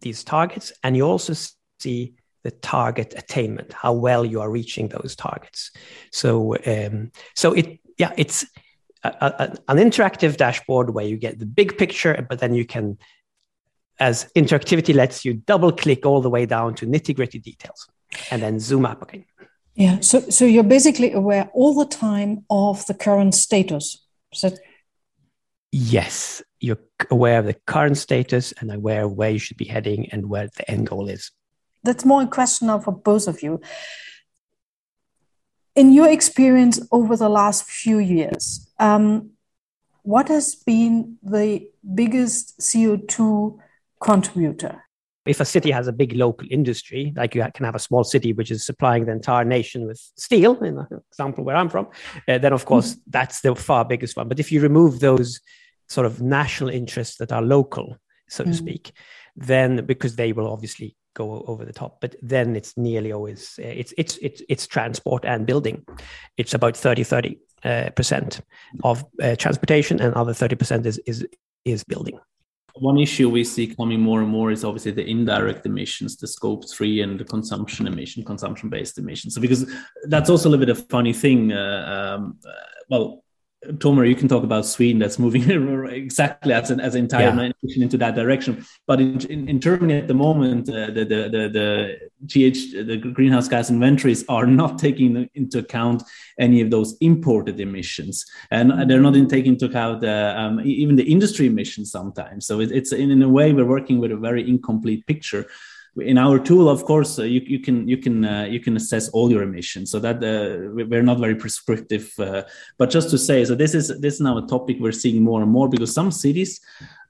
these 0.00 0.24
targets, 0.24 0.72
and 0.82 0.96
you 0.96 1.06
also 1.06 1.34
see 1.78 2.14
the 2.44 2.50
target 2.50 3.14
attainment, 3.16 3.72
how 3.72 3.92
well 3.92 4.24
you 4.24 4.40
are 4.40 4.50
reaching 4.50 4.88
those 4.88 5.16
targets. 5.16 5.72
So, 6.12 6.56
um, 6.66 7.10
so 7.34 7.54
it, 7.54 7.80
yeah, 7.98 8.12
it's 8.16 8.44
a, 9.02 9.08
a, 9.08 9.56
an 9.68 9.78
interactive 9.78 10.36
dashboard 10.36 10.90
where 10.90 11.06
you 11.06 11.16
get 11.16 11.38
the 11.38 11.46
big 11.46 11.76
picture, 11.78 12.24
but 12.28 12.38
then 12.38 12.54
you 12.54 12.66
can, 12.66 12.98
as 13.98 14.30
interactivity 14.36 14.94
lets 14.94 15.24
you 15.24 15.34
double 15.34 15.72
click 15.72 16.04
all 16.04 16.20
the 16.20 16.30
way 16.30 16.44
down 16.46 16.74
to 16.76 16.86
nitty 16.86 17.16
gritty 17.16 17.38
details 17.38 17.88
and 18.30 18.42
then 18.42 18.60
zoom 18.60 18.84
up 18.84 19.02
again. 19.02 19.24
Yeah. 19.74 20.00
So, 20.00 20.20
so 20.20 20.44
you're 20.44 20.62
basically 20.62 21.12
aware 21.12 21.50
all 21.54 21.74
the 21.74 21.86
time 21.86 22.44
of 22.50 22.86
the 22.86 22.94
current 22.94 23.34
status. 23.34 24.04
That 24.42 24.58
yes, 25.72 26.42
you're 26.60 26.78
aware 27.10 27.38
of 27.38 27.46
the 27.46 27.56
current 27.66 27.96
status 27.96 28.52
and 28.52 28.70
aware 28.70 29.04
of 29.04 29.12
where 29.12 29.30
you 29.30 29.38
should 29.38 29.56
be 29.56 29.64
heading 29.64 30.10
and 30.10 30.28
where 30.28 30.48
the 30.56 30.70
end 30.70 30.88
goal 30.88 31.08
is. 31.08 31.30
That's 31.84 32.04
more 32.04 32.22
a 32.22 32.26
question 32.26 32.68
now 32.68 32.80
for 32.80 32.92
both 32.92 33.28
of 33.28 33.42
you. 33.42 33.60
In 35.76 35.92
your 35.92 36.08
experience 36.08 36.80
over 36.90 37.16
the 37.16 37.28
last 37.28 37.64
few 37.64 37.98
years, 37.98 38.72
um, 38.78 39.30
what 40.02 40.28
has 40.28 40.54
been 40.54 41.18
the 41.22 41.68
biggest 41.94 42.58
CO2 42.60 43.58
contributor? 44.00 44.84
If 45.26 45.40
a 45.40 45.44
city 45.44 45.70
has 45.70 45.88
a 45.88 45.92
big 45.92 46.12
local 46.12 46.46
industry, 46.50 47.12
like 47.16 47.34
you 47.34 47.44
can 47.54 47.64
have 47.64 47.74
a 47.74 47.78
small 47.78 48.04
city 48.04 48.34
which 48.34 48.50
is 48.50 48.64
supplying 48.64 49.06
the 49.06 49.12
entire 49.12 49.44
nation 49.44 49.86
with 49.86 49.98
steel, 50.16 50.62
in 50.62 50.76
the 50.76 51.02
example 51.10 51.44
where 51.44 51.56
I'm 51.56 51.70
from, 51.70 51.88
uh, 52.28 52.38
then 52.38 52.52
of 52.52 52.66
course 52.66 52.92
mm-hmm. 52.92 53.10
that's 53.10 53.40
the 53.40 53.54
far 53.54 53.84
biggest 53.84 54.16
one. 54.16 54.28
But 54.28 54.38
if 54.38 54.52
you 54.52 54.60
remove 54.60 55.00
those 55.00 55.40
sort 55.88 56.06
of 56.06 56.20
national 56.20 56.70
interests 56.70 57.16
that 57.16 57.32
are 57.32 57.42
local, 57.42 57.96
so 58.28 58.44
to 58.44 58.50
mm. 58.50 58.54
speak, 58.54 58.92
then 59.36 59.86
because 59.86 60.16
they 60.16 60.32
will 60.32 60.50
obviously 60.50 60.96
go 61.14 61.44
over 61.46 61.64
the 61.64 61.72
top, 61.72 62.00
but 62.00 62.16
then 62.22 62.56
it's 62.56 62.76
nearly 62.76 63.12
always 63.12 63.58
uh, 63.62 63.66
it's 63.66 63.94
it's 63.96 64.18
it's 64.18 64.42
it's 64.48 64.66
transport 64.66 65.24
and 65.24 65.46
building. 65.46 65.84
It's 66.36 66.54
about 66.54 66.76
30 66.76 67.04
30 67.04 67.38
uh, 67.64 67.90
percent 67.96 68.40
of 68.82 69.04
uh, 69.22 69.36
transportation, 69.36 70.00
and 70.00 70.14
other 70.14 70.34
30 70.34 70.56
percent 70.56 70.86
is 70.86 70.98
is 71.06 71.26
is 71.64 71.84
building. 71.84 72.18
One 72.76 72.98
issue 72.98 73.30
we 73.30 73.44
see 73.44 73.68
coming 73.68 74.00
more 74.00 74.20
and 74.20 74.28
more 74.28 74.50
is 74.50 74.64
obviously 74.64 74.90
the 74.90 75.08
indirect 75.08 75.64
emissions, 75.64 76.16
the 76.16 76.26
scope 76.26 76.68
three 76.68 77.02
and 77.02 77.20
the 77.20 77.24
consumption 77.24 77.86
emission, 77.86 78.24
consumption 78.24 78.68
based 78.68 78.98
emissions. 78.98 79.36
So 79.36 79.40
because 79.40 79.72
that's 80.08 80.28
also 80.28 80.48
a 80.48 80.50
little 80.50 80.66
bit 80.66 80.76
of 80.76 80.80
a 80.80 80.88
funny 80.88 81.12
thing. 81.12 81.52
Uh, 81.52 82.16
um, 82.18 82.38
uh, 82.44 82.50
well, 82.90 83.23
Tomer, 83.72 84.08
you 84.08 84.14
can 84.14 84.28
talk 84.28 84.44
about 84.44 84.66
Sweden 84.66 84.98
that's 84.98 85.18
moving 85.18 85.48
exactly 85.90 86.52
as 86.52 86.70
an, 86.70 86.80
as 86.80 86.94
an 86.94 87.02
entire 87.02 87.28
yeah. 87.28 87.52
nation 87.62 87.82
into 87.82 87.98
that 87.98 88.14
direction. 88.14 88.64
But 88.86 89.00
in, 89.00 89.20
in, 89.26 89.48
in 89.48 89.60
Germany 89.60 89.94
at 89.94 90.08
the 90.08 90.14
moment, 90.14 90.68
uh, 90.68 90.86
the, 90.86 91.04
the, 91.04 91.28
the, 91.30 91.48
the 91.48 91.98
GH, 92.26 92.86
the 92.86 92.96
greenhouse 92.96 93.48
gas 93.48 93.70
inventories 93.70 94.24
are 94.28 94.46
not 94.46 94.78
taking 94.86 95.28
into 95.34 95.58
account 95.58 96.02
any 96.38 96.60
of 96.60 96.70
those 96.70 96.96
imported 97.00 97.60
emissions. 97.60 98.24
And 98.50 98.90
they're 98.90 99.00
not 99.00 99.16
in 99.16 99.28
taking 99.28 99.54
into 99.54 99.66
account 99.66 100.04
uh, 100.04 100.34
um, 100.36 100.60
even 100.60 100.96
the 100.96 101.10
industry 101.10 101.46
emissions 101.46 101.90
sometimes. 101.90 102.46
So 102.46 102.60
it, 102.60 102.72
it's 102.72 102.92
in, 102.92 103.10
in 103.10 103.22
a 103.22 103.28
way, 103.28 103.52
we're 103.52 103.64
working 103.64 103.98
with 103.98 104.12
a 104.12 104.16
very 104.16 104.48
incomplete 104.48 105.06
picture 105.06 105.46
in 105.96 106.18
our 106.18 106.38
tool 106.38 106.68
of 106.68 106.84
course 106.84 107.18
uh, 107.18 107.22
you, 107.22 107.40
you 107.46 107.60
can 107.60 107.86
you 107.86 107.96
can 107.96 108.24
uh, 108.24 108.44
you 108.44 108.58
can 108.58 108.76
assess 108.76 109.08
all 109.10 109.30
your 109.30 109.42
emissions. 109.42 109.90
So 109.90 110.00
that 110.00 110.16
uh, 110.16 110.70
we're 110.72 111.02
not 111.02 111.18
very 111.18 111.34
prescriptive 111.34 112.12
uh, 112.18 112.42
but 112.78 112.90
just 112.90 113.10
to 113.10 113.18
say 113.18 113.44
so 113.44 113.54
this 113.54 113.74
is 113.74 113.88
this 114.00 114.14
is 114.14 114.20
now 114.20 114.38
a 114.38 114.46
topic 114.46 114.78
we're 114.80 114.92
seeing 114.92 115.22
more 115.22 115.42
and 115.42 115.50
more 115.50 115.68
because 115.68 115.94
some 115.94 116.10
cities 116.10 116.60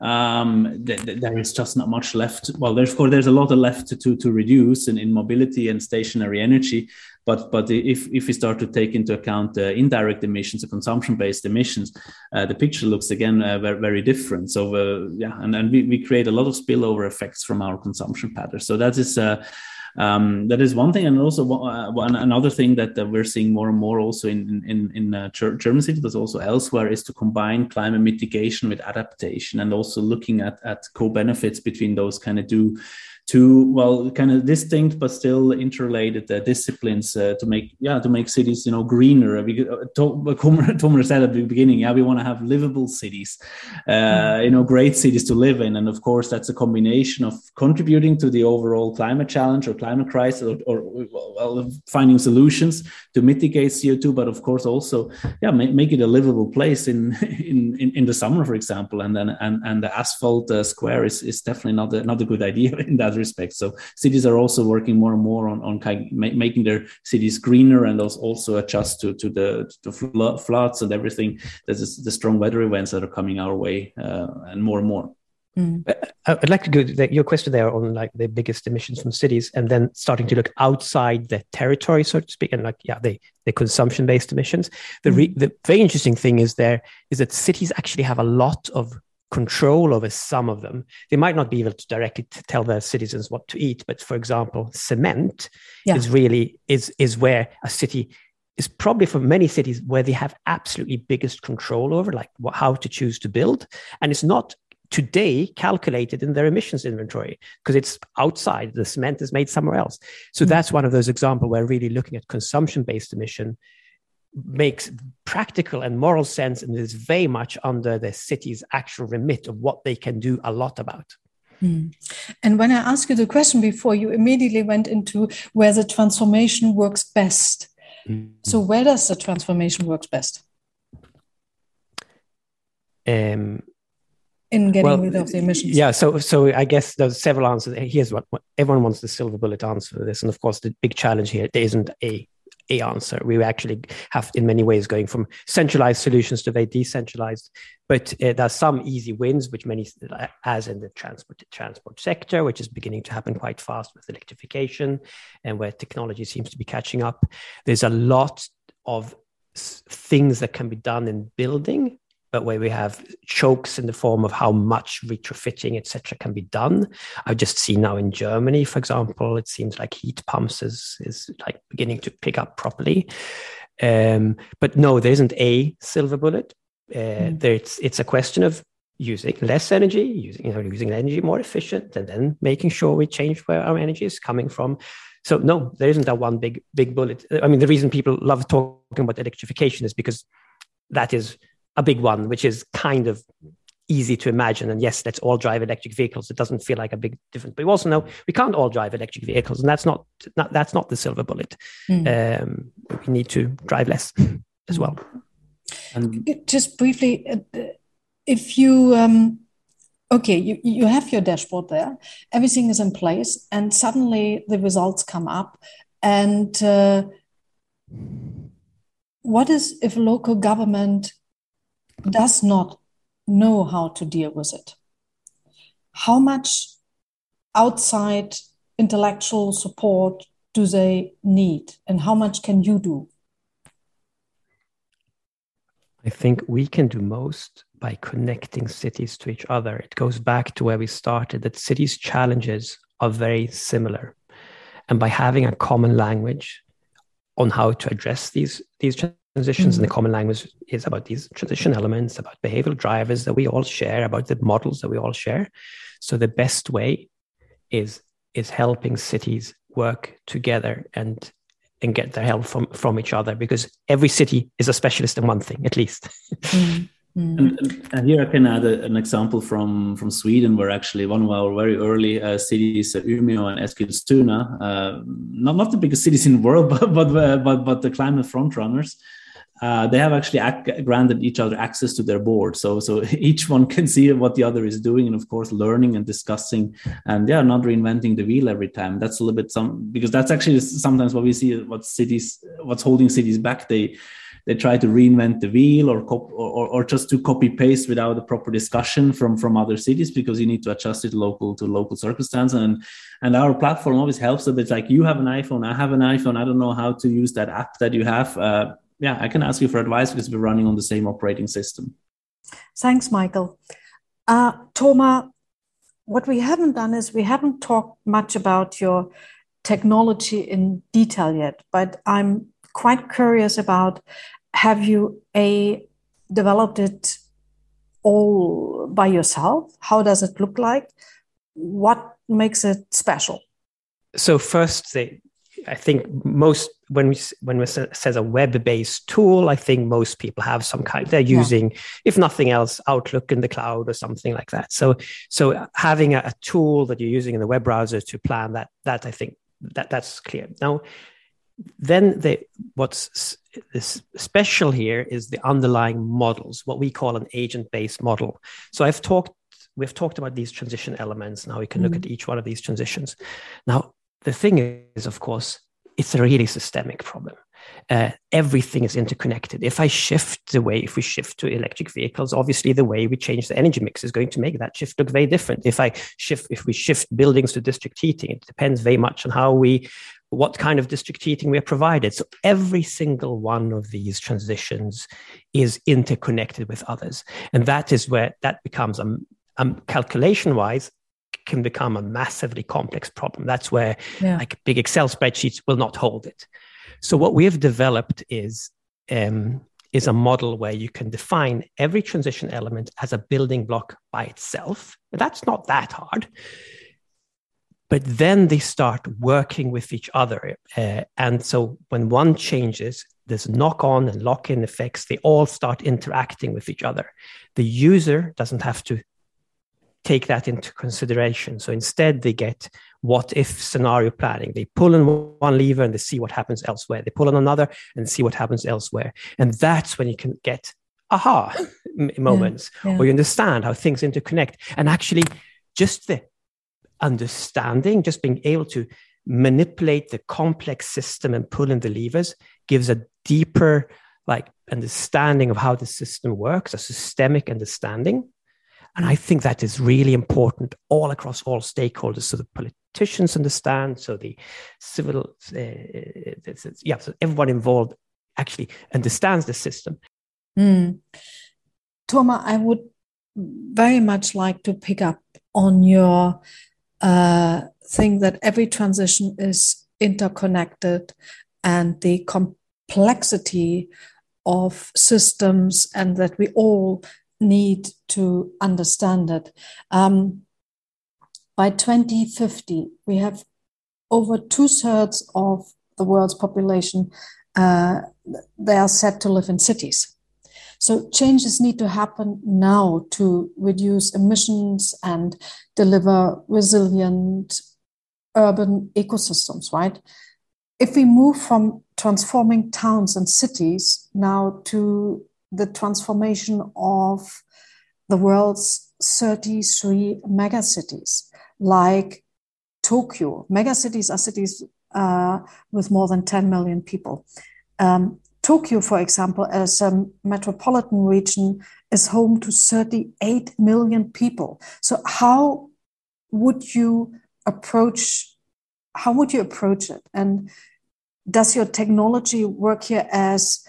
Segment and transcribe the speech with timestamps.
[0.01, 2.51] um, th- th- there is just not much left.
[2.59, 5.69] Well there's of course there's a lot left to to, to reduce in, in mobility
[5.69, 6.91] and stationary energy
[7.27, 11.45] but but if, if we start to take into account the indirect emissions, the consumption-based
[11.45, 11.93] emissions,
[12.33, 14.51] uh, the picture looks again uh, very, very different.
[14.51, 17.79] So uh, yeah, and, and we, we create a lot of spillover effects from our
[17.79, 18.67] consumption patterns.
[18.67, 19.45] So that is uh,
[19.97, 23.53] um, that is one thing, and also uh, one, another thing that uh, we're seeing
[23.53, 27.13] more and more also in in in uh, German cities, but also elsewhere, is to
[27.13, 32.49] combine climate mitigation with adaptation, and also looking at at co-benefits between those kind of
[32.49, 32.77] two
[33.27, 38.09] two well kind of distinct but still interrelated uh, disciplines uh, to make yeah to
[38.09, 39.43] make cities you know greener.
[39.43, 43.39] Because uh, Tomer said at the beginning yeah we want to have livable cities
[43.89, 44.45] uh, mm.
[44.45, 45.77] you know great cities to live in.
[45.77, 50.11] And of course that's a combination of contributing to the overall climate challenge or climate
[50.11, 55.11] crisis or, or well, finding solutions to mitigate CO2 but of course also
[55.41, 59.01] yeah make, make it a livable place in, in in in the summer for example.
[59.01, 62.27] And then and and the asphalt uh, square is is definitely not a, not a
[62.27, 63.53] good idea in that respect.
[63.55, 67.39] So cities are also working more and more on, on kind of making their cities
[67.39, 69.93] greener and also adjust to, to the to
[70.39, 71.41] floods and everything.
[71.67, 75.15] There's the strong weather events that are coming our way uh, and more and more.
[75.57, 75.85] Mm.
[76.27, 79.53] I'd like to go to your question there on like the biggest emissions from cities,
[79.55, 83.21] and then starting to look outside the territory, so to speak, and like yeah, the
[83.47, 84.69] the consumption based emissions.
[85.05, 85.39] The re- mm.
[85.39, 88.99] the very interesting thing is there is that cities actually have a lot of
[89.35, 90.85] control over some of them.
[91.11, 94.15] They might not be able to directly tell their citizens what to eat, but for
[94.15, 95.51] example, cement
[95.85, 95.97] yeah.
[95.97, 98.15] is really is is where a city
[98.57, 102.77] is probably for many cities where they have absolutely biggest control over, like what, how
[102.77, 103.67] to choose to build,
[104.01, 104.55] and it's not
[104.91, 109.99] today calculated in their emissions inventory because it's outside the cement is made somewhere else
[110.33, 110.51] so mm-hmm.
[110.51, 113.57] that's one of those examples where really looking at consumption based emission
[114.35, 114.91] makes
[115.25, 119.85] practical and moral sense and is very much under the city's actual remit of what
[119.85, 121.15] they can do a lot about.
[121.61, 121.89] Hmm.
[122.43, 126.75] And when I asked you the question before, you immediately went into where the transformation
[126.75, 127.69] works best.
[128.09, 128.33] Mm.
[128.43, 130.43] So, where does the transformation works best?
[133.07, 133.63] Um,
[134.51, 135.77] in getting well, rid of the emissions.
[135.77, 137.77] Yeah, so so I guess there's several answers.
[137.79, 140.75] Here's what, what everyone wants the silver bullet answer for this, and of course the
[140.83, 142.29] big challenge here there isn't a
[142.71, 143.21] a answer.
[143.25, 147.51] We actually have, in many ways, going from centralized solutions to very decentralized.
[147.89, 149.87] But uh, there's some easy wins, which many,
[150.45, 155.01] as in the transport transport sector, which is beginning to happen quite fast with electrification,
[155.43, 157.25] and where technology seems to be catching up.
[157.67, 158.47] There's a lot
[158.87, 159.15] of
[159.55, 161.99] things that can be done in building
[162.35, 166.41] but where we have chokes in the form of how much retrofitting, etc., can be
[166.41, 166.89] done.
[167.27, 171.31] I've just seen now in Germany, for example, it seems like heat pumps is is
[171.47, 173.09] like beginning to pick up properly.
[173.81, 176.53] Um, but no, there isn't a silver bullet.
[176.93, 177.39] Uh, mm.
[177.39, 178.65] there, it's it's a question of
[178.99, 183.07] using less energy, using you know using energy more efficient, and then making sure we
[183.07, 184.77] change where our energy is coming from.
[185.25, 187.25] so no, there isn't that one big big bullet.
[187.45, 190.25] I mean, the reason people love talking about electrification is because
[190.91, 191.39] that is
[191.77, 193.23] a big one, which is kind of
[193.89, 194.71] easy to imagine.
[194.71, 196.31] And yes, let's all drive electric vehicles.
[196.31, 197.55] It doesn't feel like a big difference.
[197.55, 200.07] But we also know we can't all drive electric vehicles, and that's not,
[200.37, 201.57] not that's not the silver bullet.
[201.89, 202.43] Mm.
[202.43, 202.73] Um,
[203.07, 204.13] we need to drive less
[204.69, 204.99] as well.
[205.95, 207.61] And just briefly, uh,
[208.27, 209.41] if you um,
[210.11, 211.97] okay, you, you have your dashboard there,
[212.33, 215.59] everything is in place, and suddenly the results come up.
[216.03, 217.05] And uh,
[219.23, 221.13] what is if local government
[222.03, 222.79] does not
[223.27, 224.75] know how to deal with it?
[225.93, 226.69] How much
[227.55, 228.37] outside
[228.79, 233.09] intellectual support do they need, and how much can you do?
[236.05, 239.77] I think we can do most by connecting cities to each other.
[239.77, 244.15] It goes back to where we started that cities' challenges are very similar.
[244.89, 246.63] And by having a common language
[247.37, 248.97] on how to address these, these
[249.35, 249.85] transitions, mm-hmm.
[249.85, 253.63] and the common language is about these transition elements, about behavioral drivers that we all
[253.63, 255.51] share, about the models that we all share.
[256.01, 257.09] So the best way
[257.71, 258.03] is
[258.35, 261.33] is helping cities work together and
[261.83, 265.27] and get their help from from each other because every city is a specialist in
[265.27, 266.09] one thing at least
[266.43, 266.89] mm.
[267.17, 267.39] Mm.
[267.39, 271.23] And, and, here I can add a, an example from, from Sweden, where actually one
[271.23, 276.03] of our very early uh, cities, uh, Umeå and Eskilstuna, uh, not not the biggest
[276.03, 278.97] cities in the world, but but uh, but, but the climate frontrunners,
[279.63, 282.57] uh, they have actually ac- granted each other access to their board.
[282.57, 285.97] So so each one can see what the other is doing, and of course learning
[285.97, 286.75] and discussing,
[287.07, 288.99] and yeah, not reinventing the wheel every time.
[288.99, 292.83] That's a little bit some because that's actually sometimes what we see what cities what's
[292.83, 293.69] holding cities back.
[293.69, 293.97] They
[294.47, 298.19] they try to reinvent the wheel or, cop- or, or just to copy paste without
[298.19, 301.65] a proper discussion from from other cities because you need to adjust it local to
[301.65, 302.83] local circumstance and
[303.23, 306.01] and our platform always helps a bit like you have an iphone i have an
[306.01, 309.29] iphone i don't know how to use that app that you have uh, yeah i
[309.29, 311.95] can ask you for advice because we're running on the same operating system.
[312.77, 313.59] Thanks michael.
[314.29, 315.31] Uh, tomer
[316.07, 319.11] what we haven't done is we haven't talked much about your
[319.63, 324.01] technology in detail yet but i'm quite curious about
[324.55, 325.87] have you a
[326.33, 327.19] developed it
[328.03, 329.75] all by yourself?
[329.81, 330.89] How does it look like?
[331.55, 333.41] What makes it special?
[334.17, 335.19] So first the,
[335.67, 340.43] i think most when we when we says a web-based tool i think most people
[340.43, 341.79] have some kind they're using yeah.
[342.05, 344.97] if nothing else outlook in the cloud or something like that so
[345.29, 348.69] so having a, a tool that you're using in the web browser to plan that
[348.85, 350.81] that i think that that's clear now
[351.79, 352.41] then the,
[352.75, 353.37] what's
[354.17, 358.41] special here is the underlying models, what we call an agent-based model.
[358.73, 359.31] So I've talked,
[359.77, 361.47] we've talked about these transition elements.
[361.47, 361.93] Now we can mm-hmm.
[361.93, 363.17] look at each one of these transitions.
[363.67, 363.93] Now
[364.23, 365.61] the thing is, of course,
[365.97, 367.37] it's a really systemic problem.
[367.91, 369.63] Uh, everything is interconnected.
[369.63, 373.17] If I shift the way, if we shift to electric vehicles, obviously the way we
[373.17, 375.65] change the energy mix is going to make that shift look very different.
[375.65, 379.33] If I shift, if we shift buildings to district heating, it depends very much on
[379.33, 379.89] how we
[380.31, 382.13] what kind of district heating we are provided.
[382.13, 385.07] So every single one of these transitions
[385.53, 387.25] is interconnected with others.
[387.53, 389.17] And that is where that becomes a,
[389.59, 390.91] a calculation wise
[391.47, 393.47] can become a massively complex problem.
[393.47, 394.39] That's where yeah.
[394.39, 396.47] like big Excel spreadsheets will not hold it.
[397.01, 398.71] So what we have developed is
[399.11, 403.97] um, is a model where you can define every transition element as a building block
[404.11, 404.97] by itself.
[405.13, 406.27] That's not that hard
[407.91, 410.57] but then they start working with each other.
[410.77, 415.07] Uh, and so when one changes, there's knock on and lock in effects.
[415.07, 417.11] They all start interacting with each other.
[417.55, 419.01] The user doesn't have to
[420.05, 421.59] take that into consideration.
[421.59, 422.69] So instead, they get
[423.01, 424.53] what if scenario planning.
[424.55, 427.03] They pull on one lever and they see what happens elsewhere.
[427.03, 429.13] They pull on another and see what happens elsewhere.
[429.39, 430.73] And that's when you can get
[431.11, 431.55] aha
[432.19, 432.97] moments yeah, yeah.
[432.99, 434.55] where you understand how things interconnect.
[434.77, 435.25] And actually,
[435.77, 436.23] just the
[437.01, 438.87] understanding, just being able to
[439.27, 442.35] manipulate the complex system and pull in the levers
[442.69, 443.89] gives a deeper
[444.27, 448.29] like understanding of how the system works, a systemic understanding.
[448.97, 452.23] And I think that is really important all across all stakeholders.
[452.23, 454.37] So the politicians understand, so the
[454.79, 455.61] civil, uh,
[456.83, 457.95] yeah, so everyone involved
[458.37, 459.99] actually understands the system.
[460.59, 460.99] Mm.
[462.13, 462.81] I would
[463.37, 465.21] very much like to pick up
[465.55, 466.41] on your
[467.01, 471.13] uh, think that every transition is interconnected
[471.63, 473.89] and the complexity
[474.47, 477.03] of systems and that we all
[477.45, 479.53] need to understand it.
[479.91, 480.43] Um,
[481.57, 483.45] by 2050, we have
[484.11, 485.65] over two thirds of
[485.97, 487.11] the world's population
[487.57, 488.01] uh,
[488.59, 490.17] they are said to live in cities.
[490.79, 495.37] So changes need to happen now to reduce emissions and
[495.77, 497.61] deliver resilient
[498.37, 500.01] urban ecosystems, right?
[500.81, 505.25] If we move from transforming towns and cities now to
[505.57, 507.43] the transformation of
[508.09, 512.25] the world's 33 megacities, like
[512.83, 513.47] Tokyo.
[513.51, 514.63] Megacities are cities
[514.95, 515.41] uh,
[515.73, 517.25] with more than 10 million people.
[517.79, 524.61] Um, Tokyo, for example, as a metropolitan region, is home to 38 million people.
[524.83, 525.71] So, how
[526.31, 527.15] would you
[527.47, 528.37] approach?
[528.95, 530.03] How would you approach it?
[530.13, 530.51] And
[531.29, 533.65] does your technology work here as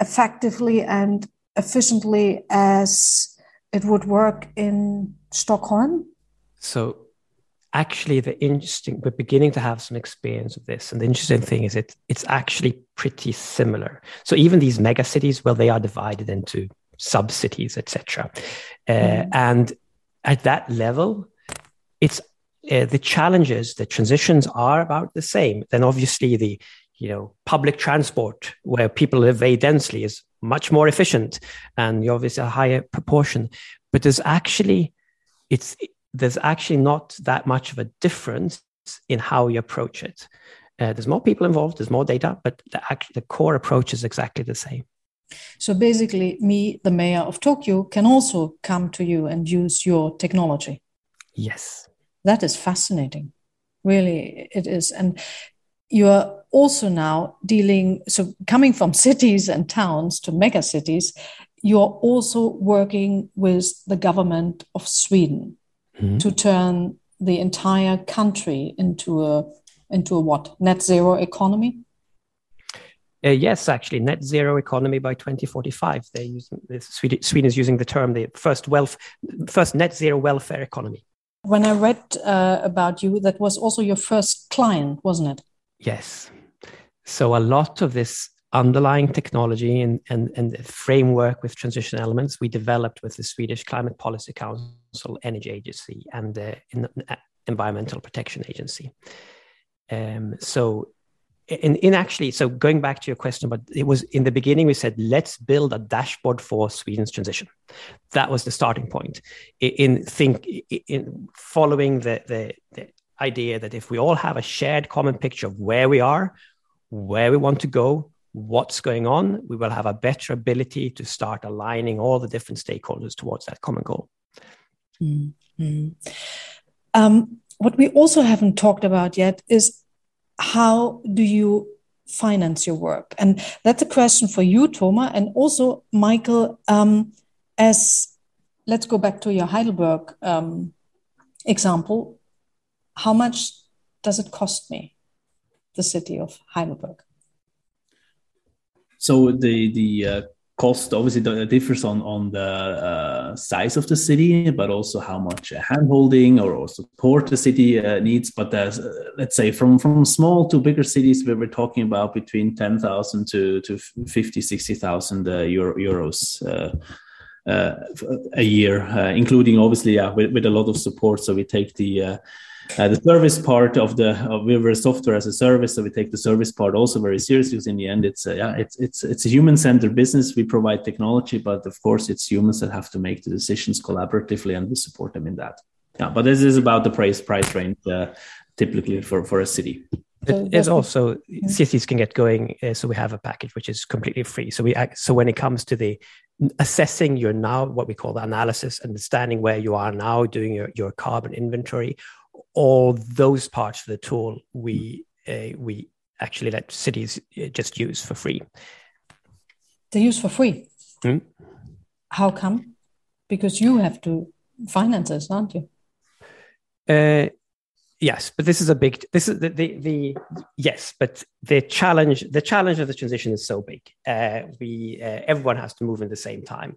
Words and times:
effectively 0.00 0.82
and 0.82 1.28
efficiently 1.56 2.44
as 2.50 3.36
it 3.72 3.84
would 3.84 4.04
work 4.04 4.48
in 4.56 5.14
Stockholm? 5.30 6.06
So 6.58 6.96
actually 7.72 8.20
the 8.20 8.38
interesting 8.42 9.00
we're 9.04 9.10
beginning 9.12 9.52
to 9.52 9.60
have 9.60 9.80
some 9.80 9.96
experience 9.96 10.56
of 10.56 10.66
this 10.66 10.90
and 10.90 11.00
the 11.00 11.04
interesting 11.04 11.40
thing 11.40 11.62
is 11.62 11.76
it 11.76 11.94
it's 12.08 12.24
actually 12.28 12.78
pretty 12.96 13.30
similar 13.30 14.02
so 14.24 14.34
even 14.34 14.58
these 14.58 14.80
mega 14.80 15.04
cities 15.04 15.44
well 15.44 15.54
they 15.54 15.68
are 15.68 15.78
divided 15.78 16.28
into 16.28 16.68
sub 16.98 17.30
cities 17.30 17.78
etc 17.78 18.28
uh, 18.88 18.92
mm. 18.92 19.28
and 19.32 19.72
at 20.24 20.42
that 20.42 20.68
level 20.68 21.28
it's 22.00 22.20
uh, 22.70 22.84
the 22.86 22.98
challenges 22.98 23.74
the 23.74 23.86
transitions 23.86 24.48
are 24.48 24.80
about 24.80 25.14
the 25.14 25.22
same 25.22 25.62
then 25.70 25.84
obviously 25.84 26.36
the 26.36 26.60
you 27.00 27.08
know 27.08 27.32
public 27.44 27.76
transport 27.78 28.54
where 28.62 28.88
people 28.88 29.18
live 29.18 29.36
very 29.36 29.56
densely 29.56 30.04
is 30.04 30.22
much 30.42 30.70
more 30.70 30.86
efficient 30.86 31.40
and 31.76 32.04
you 32.04 32.12
obviously 32.12 32.42
a 32.42 32.46
higher 32.46 32.80
proportion 32.80 33.50
but 33.92 34.02
there's 34.02 34.20
actually 34.24 34.92
it's 35.50 35.76
there's 36.14 36.38
actually 36.42 36.78
not 36.78 37.16
that 37.20 37.46
much 37.46 37.72
of 37.72 37.78
a 37.78 37.90
difference 38.00 38.62
in 39.08 39.18
how 39.18 39.48
you 39.48 39.58
approach 39.58 40.02
it. 40.02 40.28
Uh, 40.78 40.92
there's 40.92 41.06
more 41.06 41.20
people 41.20 41.46
involved, 41.46 41.78
there's 41.78 41.90
more 41.90 42.04
data, 42.04 42.38
but 42.42 42.62
the, 42.72 42.80
the 43.14 43.20
core 43.20 43.54
approach 43.54 43.92
is 43.92 44.02
exactly 44.02 44.42
the 44.42 44.54
same. 44.54 44.84
So 45.58 45.74
basically, 45.74 46.38
me, 46.40 46.80
the 46.82 46.90
mayor 46.90 47.20
of 47.20 47.38
Tokyo, 47.38 47.84
can 47.84 48.06
also 48.06 48.54
come 48.62 48.90
to 48.90 49.04
you 49.04 49.26
and 49.26 49.48
use 49.48 49.86
your 49.86 50.16
technology. 50.16 50.82
Yes. 51.34 51.88
That 52.24 52.42
is 52.42 52.56
fascinating. 52.56 53.32
Really, 53.84 54.48
it 54.52 54.66
is. 54.66 54.90
And 54.90 55.20
you're 55.88 56.39
also 56.50 56.88
now 56.88 57.36
dealing, 57.44 58.02
so 58.08 58.34
coming 58.46 58.72
from 58.72 58.94
cities 59.06 59.48
and 59.48 59.68
towns 59.68 60.20
to 60.20 60.32
mega 60.32 60.62
cities, 60.62 61.12
you're 61.62 61.98
also 62.02 62.48
working 62.48 63.28
with 63.34 63.84
the 63.86 63.96
government 63.96 64.64
of 64.74 64.88
Sweden 64.88 65.56
mm-hmm. 66.00 66.18
to 66.18 66.32
turn 66.32 66.96
the 67.20 67.38
entire 67.38 67.98
country 67.98 68.74
into 68.78 69.24
a 69.24 69.44
into 69.90 70.16
a 70.16 70.20
what 70.20 70.56
net 70.60 70.82
zero 70.82 71.14
economy? 71.14 71.80
Uh, 73.24 73.30
yes, 73.30 73.68
actually, 73.68 74.00
net 74.00 74.24
zero 74.24 74.56
economy 74.56 74.98
by 74.98 75.12
2045. 75.12 76.06
They're 76.14 76.24
using 76.24 76.60
Sweden, 76.80 77.20
Sweden 77.20 77.46
is 77.46 77.56
using 77.56 77.76
the 77.76 77.84
term 77.84 78.14
the 78.14 78.28
first 78.34 78.66
wealth, 78.66 78.96
first 79.46 79.74
net 79.74 79.94
zero 79.94 80.16
welfare 80.16 80.62
economy. 80.62 81.04
When 81.42 81.66
I 81.66 81.72
read 81.72 82.02
uh, 82.24 82.60
about 82.62 83.02
you, 83.02 83.20
that 83.20 83.38
was 83.38 83.58
also 83.58 83.82
your 83.82 83.96
first 83.96 84.48
client, 84.50 85.00
wasn't 85.02 85.38
it? 85.38 85.44
Yes. 85.78 86.30
So 87.10 87.36
a 87.36 87.38
lot 87.38 87.82
of 87.82 87.92
this 87.92 88.30
underlying 88.52 89.08
technology 89.08 89.80
and, 89.80 90.00
and, 90.08 90.30
and 90.36 90.64
framework 90.64 91.42
with 91.42 91.56
transition 91.56 91.98
elements 91.98 92.40
we 92.40 92.48
developed 92.48 93.02
with 93.02 93.16
the 93.16 93.24
Swedish 93.24 93.64
Climate 93.64 93.98
Policy 93.98 94.32
Council, 94.32 95.18
Energy 95.24 95.50
Agency, 95.50 96.06
and 96.12 96.34
the 96.34 96.56
Environmental 97.48 98.00
Protection 98.00 98.44
Agency. 98.48 98.92
Um, 99.90 100.36
so, 100.38 100.90
in, 101.48 101.74
in 101.76 101.94
actually, 101.94 102.30
so 102.30 102.48
going 102.48 102.80
back 102.80 103.00
to 103.00 103.10
your 103.10 103.16
question, 103.16 103.48
but 103.48 103.62
it 103.74 103.84
was 103.84 104.04
in 104.04 104.22
the 104.22 104.30
beginning 104.30 104.68
we 104.68 104.74
said 104.74 104.94
let's 104.96 105.36
build 105.36 105.72
a 105.72 105.80
dashboard 105.80 106.40
for 106.40 106.70
Sweden's 106.70 107.10
transition. 107.10 107.48
That 108.12 108.30
was 108.30 108.44
the 108.44 108.52
starting 108.52 108.86
point. 108.86 109.20
In, 109.58 109.70
in 109.70 110.04
think 110.04 110.46
in 110.46 111.28
following 111.34 112.00
the, 112.00 112.22
the 112.28 112.54
the 112.70 112.88
idea 113.20 113.58
that 113.58 113.74
if 113.74 113.90
we 113.90 113.98
all 113.98 114.14
have 114.14 114.36
a 114.36 114.42
shared 114.42 114.88
common 114.88 115.18
picture 115.18 115.46
of 115.46 115.58
where 115.58 115.88
we 115.88 116.00
are, 116.00 116.34
where 116.90 117.30
we 117.30 117.36
want 117.36 117.60
to 117.60 117.66
go, 117.66 118.10
what's 118.32 118.80
going 118.80 119.06
on, 119.06 119.42
we 119.48 119.56
will 119.56 119.70
have 119.70 119.86
a 119.86 119.94
better 119.94 120.32
ability 120.32 120.90
to 120.90 121.04
start 121.04 121.44
aligning 121.44 121.98
all 121.98 122.18
the 122.18 122.28
different 122.28 122.58
stakeholders 122.58 123.14
towards 123.14 123.46
that 123.46 123.60
common 123.60 123.82
goal. 123.84 124.08
Mm-hmm. 125.02 125.88
Um, 126.94 127.38
what 127.58 127.76
we 127.76 127.88
also 127.88 128.22
haven't 128.22 128.56
talked 128.56 128.84
about 128.84 129.16
yet 129.16 129.42
is 129.48 129.82
how 130.38 131.02
do 131.12 131.22
you 131.22 131.68
finance 132.06 132.66
your 132.66 132.76
work? 132.76 133.14
And 133.18 133.44
that's 133.62 133.82
a 133.82 133.86
question 133.86 134.28
for 134.28 134.42
you, 134.42 134.68
Tomer, 134.68 135.10
and 135.14 135.30
also 135.34 135.84
Michael. 135.92 136.58
Um, 136.66 137.12
as 137.58 138.08
let's 138.66 138.86
go 138.86 138.98
back 138.98 139.20
to 139.20 139.32
your 139.32 139.46
Heidelberg 139.46 140.14
um, 140.22 140.72
example. 141.44 142.18
How 142.96 143.12
much 143.12 143.52
does 144.02 144.18
it 144.18 144.30
cost 144.30 144.70
me, 144.70 144.96
the 145.76 145.82
city 145.82 146.18
of 146.18 146.38
Heidelberg? 146.54 147.02
So 148.98 149.32
the 149.32 149.72
the 149.72 150.06
uh, 150.06 150.22
cost 150.60 150.92
obviously 150.92 151.46
differs 151.46 151.84
on 151.84 152.02
on 152.02 152.30
the 152.30 152.50
uh, 152.90 153.36
size 153.36 153.78
of 153.78 153.86
the 153.86 153.96
city, 153.96 154.50
but 154.50 154.68
also 154.68 155.00
how 155.00 155.18
much 155.18 155.52
handholding 155.52 156.38
or, 156.38 156.52
or 156.52 156.68
support 156.68 157.26
the 157.28 157.36
city 157.36 157.78
uh, 157.78 157.98
needs. 158.00 158.30
But 158.30 158.52
uh, 158.52 158.70
let's 159.16 159.36
say 159.36 159.52
from 159.52 159.78
from 159.78 160.04
small 160.04 160.48
to 160.48 160.60
bigger 160.60 160.82
cities, 160.82 161.24
we 161.26 161.34
were 161.34 161.46
talking 161.46 161.84
about 161.84 162.12
between 162.12 162.54
ten 162.54 162.78
thousand 162.78 163.26
to 163.28 163.62
to 163.62 163.78
50, 164.06 164.40
60,000 164.42 165.28
uh, 165.28 165.38
Euro, 165.40 165.74
euros. 165.76 166.42
Uh, 167.46 167.74
a 168.34 168.42
year, 168.42 168.86
including 169.16 169.58
obviously 169.58 169.94
yeah, 169.94 170.10
with, 170.10 170.30
with 170.32 170.46
a 170.46 170.50
lot 170.50 170.68
of 170.68 170.76
support. 170.76 171.20
So 171.20 171.34
we 171.34 171.42
take 171.42 171.74
the 171.74 172.20
uh, 172.78 172.88
the 172.88 173.00
service 173.02 173.38
part 173.38 173.76
of 173.76 173.96
the 173.96 174.10
of 174.30 174.44
we 174.44 174.56
were 174.56 174.74
software 174.74 175.16
as 175.16 175.26
a 175.26 175.32
service, 175.32 175.74
so 175.74 175.82
we 175.82 175.90
take 175.90 176.10
the 176.10 176.18
service 176.18 176.52
part 176.52 176.74
also 176.74 177.00
very 177.00 177.18
seriously. 177.18 177.52
Because 177.52 177.66
in 177.66 177.76
the 177.76 177.88
end, 177.88 178.04
it's 178.04 178.26
a, 178.26 178.36
yeah, 178.36 178.56
it's 178.56 178.78
it's 178.78 179.04
it's 179.04 179.26
a 179.26 179.28
human 179.28 179.56
centered 179.56 179.94
business. 179.94 180.36
We 180.36 180.44
provide 180.44 180.84
technology, 180.84 181.38
but 181.38 181.66
of 181.66 181.80
course, 181.82 182.08
it's 182.08 182.30
humans 182.30 182.60
that 182.60 182.72
have 182.72 182.90
to 182.90 182.98
make 182.98 183.22
the 183.22 183.30
decisions 183.30 183.80
collaboratively, 183.80 184.56
and 184.56 184.68
we 184.68 184.74
support 184.74 185.12
them 185.12 185.26
in 185.26 185.36
that. 185.36 185.60
Yeah, 185.98 186.10
but 186.10 186.24
this 186.24 186.42
is 186.42 186.56
about 186.56 186.84
the 186.84 186.90
price 186.90 187.20
price 187.20 187.54
range 187.54 187.78
uh, 187.86 188.06
typically 188.56 189.02
for 189.02 189.24
for 189.24 189.40
a 189.40 189.46
city. 189.46 189.84
There's 190.22 190.68
also 190.68 191.16
cities 191.46 191.86
can 191.86 191.96
get 191.96 192.12
going. 192.12 192.56
Uh, 192.62 192.74
so 192.74 192.86
we 192.86 192.94
have 192.94 193.14
a 193.14 193.18
package 193.18 193.54
which 193.54 193.70
is 193.70 193.86
completely 193.86 194.22
free. 194.22 194.50
So 194.50 194.62
we 194.62 194.74
so 194.94 195.14
when 195.14 195.28
it 195.28 195.36
comes 195.36 195.64
to 195.64 195.76
the 195.76 195.98
assessing 196.58 197.16
your 197.16 197.32
now 197.32 197.64
what 197.64 197.86
we 197.86 197.94
call 197.94 198.12
the 198.12 198.22
analysis, 198.22 198.80
understanding 198.80 199.40
where 199.42 199.58
you 199.58 199.74
are 199.74 199.92
now, 199.92 200.24
doing 200.24 200.54
your, 200.54 200.70
your 200.74 200.92
carbon 200.92 201.34
inventory, 201.34 201.96
all 202.54 202.92
those 202.92 203.48
parts 203.48 203.80
of 203.80 203.86
the 203.86 203.98
tool 203.98 204.40
we 204.52 205.04
uh, 205.28 205.56
we 205.56 205.88
actually 206.20 206.50
let 206.50 206.70
cities 206.70 207.20
uh, 207.38 207.46
just 207.46 207.78
use 207.78 208.04
for 208.04 208.14
free. 208.14 208.42
They 209.92 210.00
use 210.00 210.20
for 210.20 210.28
free. 210.28 210.68
Hmm? 211.02 211.18
How 212.10 212.30
come? 212.30 212.74
Because 213.28 213.60
you 213.60 213.78
have 213.78 214.00
to 214.02 214.32
finance 214.68 215.08
this, 215.08 215.28
don't 215.28 215.54
you? 215.54 215.68
Uh, 216.88 217.28
yes, 218.00 218.32
but 218.36 218.46
this 218.46 218.60
is 218.60 218.68
a 218.68 218.74
big. 218.74 219.04
This 219.12 219.28
is 219.28 219.38
the, 219.38 219.48
the 219.48 219.78
the 219.78 220.16
yes, 220.56 220.94
but 220.98 221.22
the 221.42 221.60
challenge 221.62 222.24
the 222.30 222.42
challenge 222.42 222.80
of 222.80 222.88
the 222.88 222.94
transition 222.94 223.32
is 223.32 223.46
so 223.46 223.62
big. 223.62 223.82
Uh, 224.06 224.42
we 224.60 225.00
uh, 225.02 225.20
everyone 225.26 225.56
has 225.56 225.74
to 225.74 225.84
move 225.84 226.02
in 226.02 226.08
the 226.08 226.16
same 226.16 226.42
time, 226.42 226.76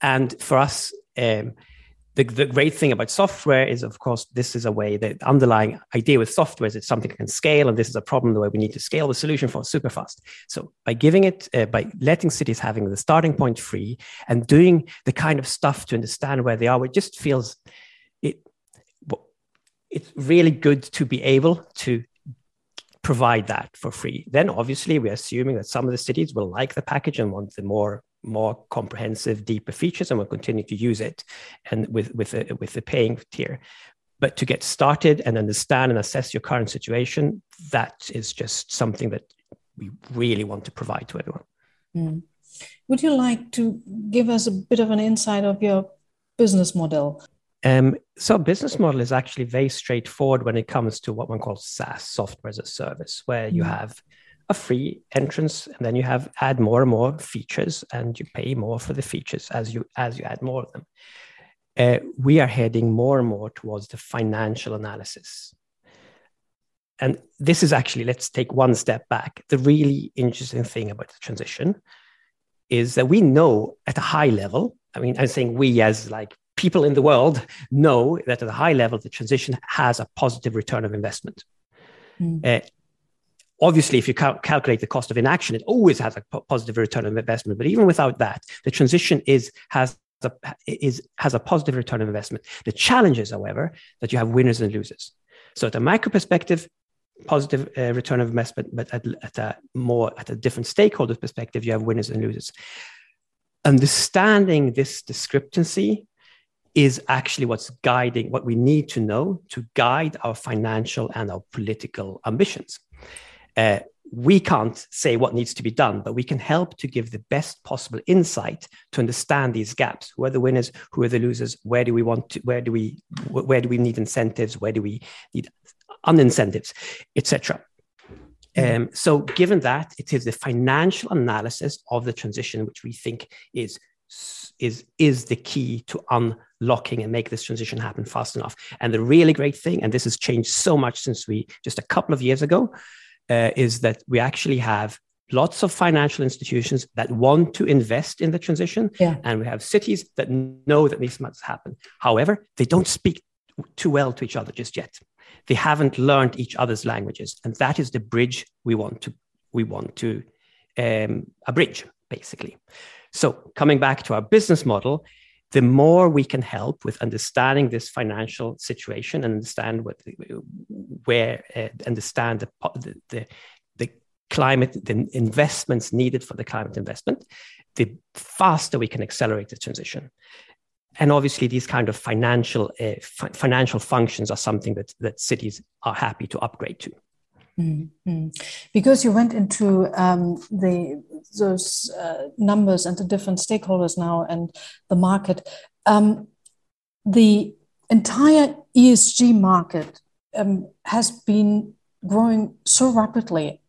and 0.00 0.40
for 0.40 0.58
us. 0.58 0.92
Um, 1.16 1.52
the, 2.16 2.24
the 2.24 2.46
great 2.46 2.74
thing 2.74 2.92
about 2.92 3.10
software 3.10 3.66
is, 3.66 3.82
of 3.82 3.98
course, 3.98 4.26
this 4.32 4.54
is 4.54 4.66
a 4.66 4.72
way 4.72 4.96
the 4.96 5.18
underlying 5.26 5.80
idea 5.94 6.18
with 6.18 6.30
software 6.30 6.66
is 6.66 6.76
it's 6.76 6.86
something 6.86 7.08
that 7.08 7.16
can 7.16 7.26
scale, 7.26 7.68
and 7.68 7.76
this 7.76 7.88
is 7.88 7.96
a 7.96 8.00
problem 8.00 8.34
the 8.34 8.40
way 8.40 8.48
we 8.48 8.58
need 8.58 8.72
to 8.72 8.80
scale 8.80 9.08
the 9.08 9.14
solution 9.14 9.48
for 9.48 9.64
super 9.64 9.90
fast. 9.90 10.22
So 10.48 10.72
by 10.84 10.94
giving 10.94 11.24
it, 11.24 11.48
uh, 11.52 11.66
by 11.66 11.90
letting 12.00 12.30
cities 12.30 12.60
having 12.60 12.88
the 12.88 12.96
starting 12.96 13.34
point 13.34 13.58
free 13.58 13.98
and 14.28 14.46
doing 14.46 14.88
the 15.04 15.12
kind 15.12 15.38
of 15.38 15.46
stuff 15.46 15.86
to 15.86 15.96
understand 15.96 16.44
where 16.44 16.56
they 16.56 16.68
are, 16.68 16.84
it 16.84 16.94
just 16.94 17.18
feels 17.18 17.56
it. 18.22 18.40
It's 19.90 20.12
really 20.16 20.50
good 20.50 20.82
to 20.82 21.04
be 21.04 21.22
able 21.22 21.66
to 21.74 22.04
provide 23.02 23.48
that 23.48 23.76
for 23.76 23.90
free. 23.90 24.26
Then 24.30 24.50
obviously 24.50 24.98
we're 24.98 25.12
assuming 25.12 25.56
that 25.56 25.66
some 25.66 25.84
of 25.84 25.92
the 25.92 25.98
cities 25.98 26.34
will 26.34 26.48
like 26.48 26.74
the 26.74 26.82
package 26.82 27.18
and 27.20 27.30
want 27.30 27.54
the 27.54 27.62
more 27.62 28.02
more 28.24 28.64
comprehensive, 28.70 29.44
deeper 29.44 29.72
features, 29.72 30.10
and 30.10 30.18
we'll 30.18 30.26
continue 30.26 30.64
to 30.64 30.74
use 30.74 31.00
it, 31.00 31.24
and 31.70 31.86
with 31.88 32.14
with 32.14 32.30
the, 32.32 32.56
with 32.60 32.72
the 32.72 32.82
paying 32.82 33.18
tier. 33.30 33.60
But 34.20 34.36
to 34.38 34.46
get 34.46 34.62
started 34.62 35.20
and 35.26 35.36
understand 35.36 35.92
and 35.92 35.98
assess 35.98 36.32
your 36.32 36.40
current 36.40 36.70
situation, 36.70 37.42
that 37.72 38.10
is 38.14 38.32
just 38.32 38.72
something 38.72 39.10
that 39.10 39.24
we 39.76 39.90
really 40.12 40.44
want 40.44 40.64
to 40.64 40.70
provide 40.70 41.08
to 41.08 41.18
everyone. 41.18 41.42
Mm. 41.96 42.22
Would 42.88 43.02
you 43.02 43.14
like 43.14 43.50
to 43.52 43.80
give 44.10 44.28
us 44.28 44.46
a 44.46 44.52
bit 44.52 44.80
of 44.80 44.90
an 44.90 45.00
insight 45.00 45.44
of 45.44 45.62
your 45.62 45.90
business 46.38 46.74
model? 46.74 47.22
Um, 47.64 47.96
so 48.18 48.38
business 48.38 48.78
model 48.78 49.00
is 49.00 49.10
actually 49.10 49.44
very 49.44 49.68
straightforward 49.68 50.44
when 50.44 50.56
it 50.56 50.68
comes 50.68 51.00
to 51.00 51.12
what 51.12 51.28
one 51.28 51.38
calls 51.38 51.66
SaaS, 51.66 52.02
software 52.02 52.50
as 52.50 52.58
a 52.58 52.66
service, 52.66 53.22
where 53.26 53.48
you 53.48 53.62
mm. 53.62 53.66
have 53.66 54.00
a 54.48 54.54
free 54.54 55.02
entrance 55.14 55.66
and 55.66 55.76
then 55.80 55.96
you 55.96 56.02
have 56.02 56.30
add 56.40 56.60
more 56.60 56.82
and 56.82 56.90
more 56.90 57.18
features 57.18 57.84
and 57.92 58.18
you 58.18 58.26
pay 58.34 58.54
more 58.54 58.78
for 58.78 58.92
the 58.92 59.02
features 59.02 59.50
as 59.50 59.72
you 59.72 59.84
as 59.96 60.18
you 60.18 60.24
add 60.24 60.42
more 60.42 60.64
of 60.64 60.72
them. 60.72 60.86
Uh, 61.76 61.98
we 62.18 62.40
are 62.40 62.46
heading 62.46 62.92
more 62.92 63.18
and 63.18 63.28
more 63.28 63.50
towards 63.50 63.88
the 63.88 63.96
financial 63.96 64.74
analysis. 64.74 65.54
And 67.00 67.18
this 67.40 67.64
is 67.64 67.72
actually, 67.72 68.04
let's 68.04 68.30
take 68.30 68.52
one 68.52 68.76
step 68.76 69.08
back. 69.08 69.42
The 69.48 69.58
really 69.58 70.12
interesting 70.14 70.62
thing 70.62 70.90
about 70.90 71.08
the 71.08 71.18
transition 71.20 71.82
is 72.70 72.94
that 72.94 73.08
we 73.08 73.20
know 73.20 73.76
at 73.86 73.98
a 73.98 74.02
high 74.02 74.28
level, 74.28 74.76
I 74.94 75.00
mean, 75.00 75.16
I'm 75.18 75.26
saying 75.26 75.54
we 75.54 75.80
as 75.80 76.10
like 76.10 76.36
people 76.56 76.84
in 76.84 76.94
the 76.94 77.02
world 77.02 77.44
know 77.72 78.18
that 78.26 78.42
at 78.42 78.48
a 78.48 78.52
high 78.52 78.72
level, 78.72 78.98
the 78.98 79.08
transition 79.08 79.58
has 79.66 79.98
a 79.98 80.08
positive 80.14 80.54
return 80.54 80.84
of 80.84 80.94
investment. 80.94 81.44
Mm. 82.20 82.46
Uh, 82.46 82.64
obviously, 83.60 83.98
if 83.98 84.08
you 84.08 84.14
cal- 84.14 84.38
calculate 84.38 84.80
the 84.80 84.86
cost 84.86 85.10
of 85.10 85.18
inaction, 85.18 85.54
it 85.56 85.62
always 85.66 85.98
has 85.98 86.16
a 86.16 86.40
positive 86.40 86.76
return 86.76 87.06
on 87.06 87.16
investment. 87.16 87.58
But 87.58 87.66
even 87.66 87.86
without 87.86 88.18
that, 88.18 88.42
the 88.64 88.70
transition 88.70 89.22
is 89.26 89.52
has 89.70 89.96
a, 90.22 90.32
is 90.66 91.06
has 91.18 91.34
a 91.34 91.40
positive 91.40 91.76
return 91.76 92.02
on 92.02 92.08
investment. 92.08 92.44
The 92.64 92.72
challenge 92.72 93.18
is, 93.18 93.30
however, 93.30 93.72
that 94.00 94.12
you 94.12 94.18
have 94.18 94.28
winners 94.28 94.60
and 94.60 94.72
losers. 94.72 95.12
So, 95.56 95.66
at 95.66 95.74
a 95.74 95.80
micro 95.80 96.10
perspective, 96.10 96.68
positive 97.26 97.68
uh, 97.76 97.92
return 97.92 98.20
of 98.20 98.28
investment, 98.28 98.74
but 98.74 98.92
at, 98.92 99.06
at 99.22 99.38
a 99.38 99.56
more 99.74 100.12
at 100.18 100.30
a 100.30 100.36
different 100.36 100.66
stakeholder 100.66 101.14
perspective, 101.14 101.64
you 101.64 101.72
have 101.72 101.82
winners 101.82 102.10
and 102.10 102.22
losers. 102.22 102.52
Understanding 103.64 104.72
this 104.72 105.02
discrepancy 105.02 106.06
is 106.74 107.00
actually 107.08 107.46
what's 107.46 107.70
guiding 107.82 108.30
what 108.30 108.44
we 108.44 108.56
need 108.56 108.88
to 108.88 109.00
know 109.00 109.40
to 109.48 109.64
guide 109.74 110.16
our 110.22 110.34
financial 110.34 111.10
and 111.14 111.30
our 111.30 111.42
political 111.52 112.20
ambitions. 112.26 112.80
Uh, 113.56 113.80
we 114.12 114.38
can't 114.38 114.86
say 114.90 115.16
what 115.16 115.34
needs 115.34 115.54
to 115.54 115.62
be 115.62 115.70
done, 115.70 116.00
but 116.00 116.12
we 116.12 116.22
can 116.22 116.38
help 116.38 116.76
to 116.78 116.86
give 116.86 117.10
the 117.10 117.24
best 117.30 117.62
possible 117.64 118.00
insight 118.06 118.68
to 118.92 119.00
understand 119.00 119.54
these 119.54 119.74
gaps. 119.74 120.12
Who 120.16 120.24
are 120.24 120.30
the 120.30 120.40
winners? 120.40 120.70
Who 120.92 121.02
are 121.02 121.08
the 121.08 121.18
losers? 121.18 121.56
Where 121.64 121.84
do 121.84 121.92
we 121.92 122.02
want 122.02 122.30
to? 122.30 122.40
Where 122.40 122.60
do 122.60 122.70
we? 122.70 123.02
Where 123.30 123.60
do 123.60 123.68
we 123.68 123.78
need 123.78 123.98
incentives? 123.98 124.60
Where 124.60 124.72
do 124.72 124.82
we 124.82 125.02
need 125.32 125.48
unincentives, 126.06 126.72
etc. 127.16 127.64
Um, 128.56 128.90
so, 128.92 129.20
given 129.20 129.60
that, 129.60 129.94
it 129.98 130.12
is 130.12 130.24
the 130.24 130.32
financial 130.32 131.10
analysis 131.10 131.82
of 131.90 132.04
the 132.04 132.12
transition 132.12 132.66
which 132.66 132.84
we 132.84 132.92
think 132.92 133.32
is 133.52 133.78
is 134.60 134.84
is 134.98 135.24
the 135.24 135.36
key 135.36 135.82
to 135.88 136.00
unlocking 136.10 137.02
and 137.02 137.10
make 137.10 137.30
this 137.30 137.42
transition 137.42 137.78
happen 137.78 138.04
fast 138.04 138.36
enough. 138.36 138.54
And 138.80 138.94
the 138.94 139.00
really 139.00 139.32
great 139.32 139.56
thing, 139.56 139.82
and 139.82 139.92
this 139.92 140.04
has 140.04 140.16
changed 140.16 140.50
so 140.50 140.76
much 140.76 141.00
since 141.00 141.26
we 141.26 141.48
just 141.64 141.80
a 141.80 141.82
couple 141.82 142.14
of 142.14 142.22
years 142.22 142.42
ago, 142.42 142.72
uh, 143.30 143.50
is 143.56 143.80
that 143.80 144.02
we 144.08 144.18
actually 144.18 144.58
have 144.58 144.98
lots 145.32 145.62
of 145.62 145.72
financial 145.72 146.22
institutions 146.22 146.86
that 146.94 147.10
want 147.10 147.54
to 147.54 147.64
invest 147.64 148.20
in 148.20 148.30
the 148.30 148.38
transition, 148.38 148.90
yeah. 149.00 149.16
and 149.24 149.40
we 149.40 149.46
have 149.46 149.62
cities 149.62 150.08
that 150.16 150.30
know 150.30 150.88
that 150.88 151.00
this 151.00 151.18
must 151.20 151.42
happen. 151.44 151.76
However, 151.98 152.46
they 152.56 152.64
don't 152.64 152.86
speak 152.86 153.22
too 153.76 153.90
well 153.90 154.12
to 154.12 154.24
each 154.24 154.36
other 154.36 154.52
just 154.52 154.76
yet. 154.76 154.98
They 155.46 155.54
haven't 155.54 155.98
learned 155.98 156.38
each 156.38 156.56
other's 156.56 156.84
languages, 156.84 157.40
and 157.44 157.54
that 157.56 157.78
is 157.78 157.90
the 157.90 158.00
bridge 158.00 158.46
we 158.64 158.74
want 158.74 159.00
to 159.02 159.14
we 159.52 159.64
want 159.64 159.96
to 159.96 160.22
um, 160.76 161.26
a 161.46 161.52
bridge 161.52 161.86
basically. 162.10 162.56
So 163.12 163.52
coming 163.54 163.78
back 163.78 164.02
to 164.04 164.14
our 164.14 164.22
business 164.22 164.66
model, 164.66 165.04
the 165.52 165.62
more 165.62 166.08
we 166.08 166.24
can 166.24 166.42
help 166.42 166.84
with 166.84 167.00
understanding 167.00 167.68
this 167.68 167.88
financial 167.88 168.56
situation 168.58 169.24
and 169.24 169.34
understand 169.34 169.84
what 169.84 170.00
where 171.04 171.44
uh, 171.54 171.68
understand 171.86 172.40
the, 172.40 172.48
the 173.08 173.26
the 173.76 173.90
climate 174.30 174.76
the 174.84 175.08
investments 175.12 175.92
needed 175.92 176.24
for 176.24 176.34
the 176.34 176.44
climate 176.44 176.76
investment 176.76 177.24
the 177.76 177.96
faster 178.14 178.78
we 178.78 178.88
can 178.88 179.02
accelerate 179.02 179.48
the 179.48 179.56
transition. 179.56 180.10
And 180.96 181.10
obviously 181.10 181.48
these 181.48 181.66
kind 181.66 181.88
of 181.88 181.96
financial 181.96 182.70
uh, 182.80 182.94
fi- 183.02 183.30
financial 183.32 183.80
functions 183.80 184.30
are 184.30 184.36
something 184.36 184.74
that 184.74 184.92
that 185.00 185.20
cities 185.20 185.62
are 185.82 185.94
happy 185.94 186.26
to 186.28 186.38
upgrade 186.38 186.78
to 186.80 186.92
mm-hmm. 187.58 188.28
because 188.72 189.04
you 189.04 189.12
went 189.12 189.32
into 189.32 189.86
um, 190.00 190.36
the 190.50 191.02
those 191.38 191.90
uh, 191.98 192.28
numbers 192.38 192.86
and 192.86 192.96
the 192.98 193.04
different 193.04 193.38
stakeholders 193.38 193.98
now 193.98 194.24
and 194.28 194.54
the 194.88 194.96
market 194.96 195.48
um, 195.86 196.28
the 197.04 197.54
entire 197.90 198.54
esg 198.76 199.40
market 199.40 200.00
um, 200.34 200.68
has 200.84 201.10
been 201.10 201.74
growing 202.06 202.54
so 202.64 202.90
rapidly 202.90 203.60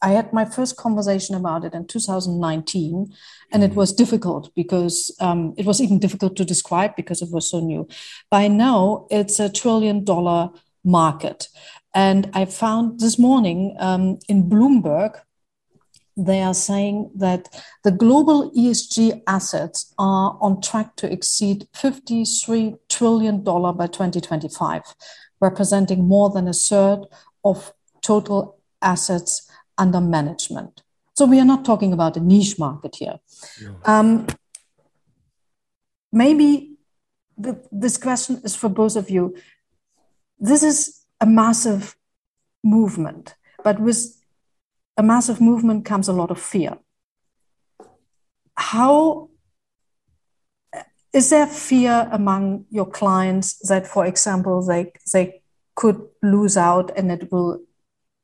I 0.00 0.10
had 0.10 0.32
my 0.32 0.44
first 0.44 0.76
conversation 0.76 1.34
about 1.34 1.64
it 1.64 1.74
in 1.74 1.86
2019, 1.86 3.12
and 3.52 3.64
it 3.64 3.70
mm-hmm. 3.70 3.76
was 3.76 3.92
difficult 3.92 4.54
because 4.54 5.14
um, 5.20 5.54
it 5.56 5.66
was 5.66 5.80
even 5.80 5.98
difficult 5.98 6.36
to 6.36 6.44
describe 6.44 6.94
because 6.94 7.20
it 7.20 7.30
was 7.32 7.50
so 7.50 7.60
new. 7.60 7.88
By 8.30 8.48
now, 8.48 9.06
it's 9.10 9.40
a 9.40 9.48
trillion 9.48 10.04
dollar 10.04 10.50
market. 10.84 11.48
And 11.94 12.30
I 12.34 12.44
found 12.44 13.00
this 13.00 13.18
morning 13.18 13.76
um, 13.78 14.18
in 14.28 14.48
Bloomberg, 14.48 15.20
they 16.16 16.42
are 16.42 16.54
saying 16.54 17.10
that 17.14 17.48
the 17.84 17.92
global 17.92 18.50
ESG 18.52 19.22
assets 19.26 19.94
are 19.98 20.36
on 20.40 20.60
track 20.60 20.96
to 20.96 21.10
exceed 21.10 21.68
$53 21.74 22.78
trillion 22.88 23.42
by 23.42 23.86
2025, 23.86 24.82
representing 25.40 26.08
more 26.08 26.28
than 26.30 26.48
a 26.48 26.52
third 26.52 27.06
of 27.44 27.72
total 28.02 28.58
assets 28.82 29.48
under 29.78 30.00
management. 30.00 30.82
So 31.16 31.24
we 31.24 31.40
are 31.40 31.44
not 31.44 31.64
talking 31.64 31.92
about 31.92 32.16
a 32.16 32.20
niche 32.20 32.58
market 32.58 32.96
here. 32.96 33.18
Um, 33.84 34.26
maybe 36.12 36.76
the, 37.36 37.64
this 37.70 37.96
question 37.96 38.40
is 38.44 38.56
for 38.56 38.68
both 38.68 38.96
of 38.96 39.08
you. 39.08 39.36
This 40.40 40.62
is 40.62 40.97
a 41.20 41.26
massive 41.26 41.96
movement, 42.62 43.34
but 43.64 43.80
with 43.80 44.22
a 44.96 45.02
massive 45.02 45.40
movement 45.40 45.84
comes 45.84 46.08
a 46.08 46.12
lot 46.12 46.30
of 46.30 46.40
fear. 46.40 46.78
How 48.56 49.30
is 51.12 51.30
there 51.30 51.46
fear 51.46 52.08
among 52.12 52.66
your 52.70 52.86
clients 52.86 53.58
that, 53.68 53.86
for 53.86 54.04
example, 54.04 54.62
they 54.62 54.92
they 55.12 55.42
could 55.74 56.00
lose 56.22 56.56
out 56.56 56.90
and 56.96 57.10
it 57.10 57.30
will 57.32 57.60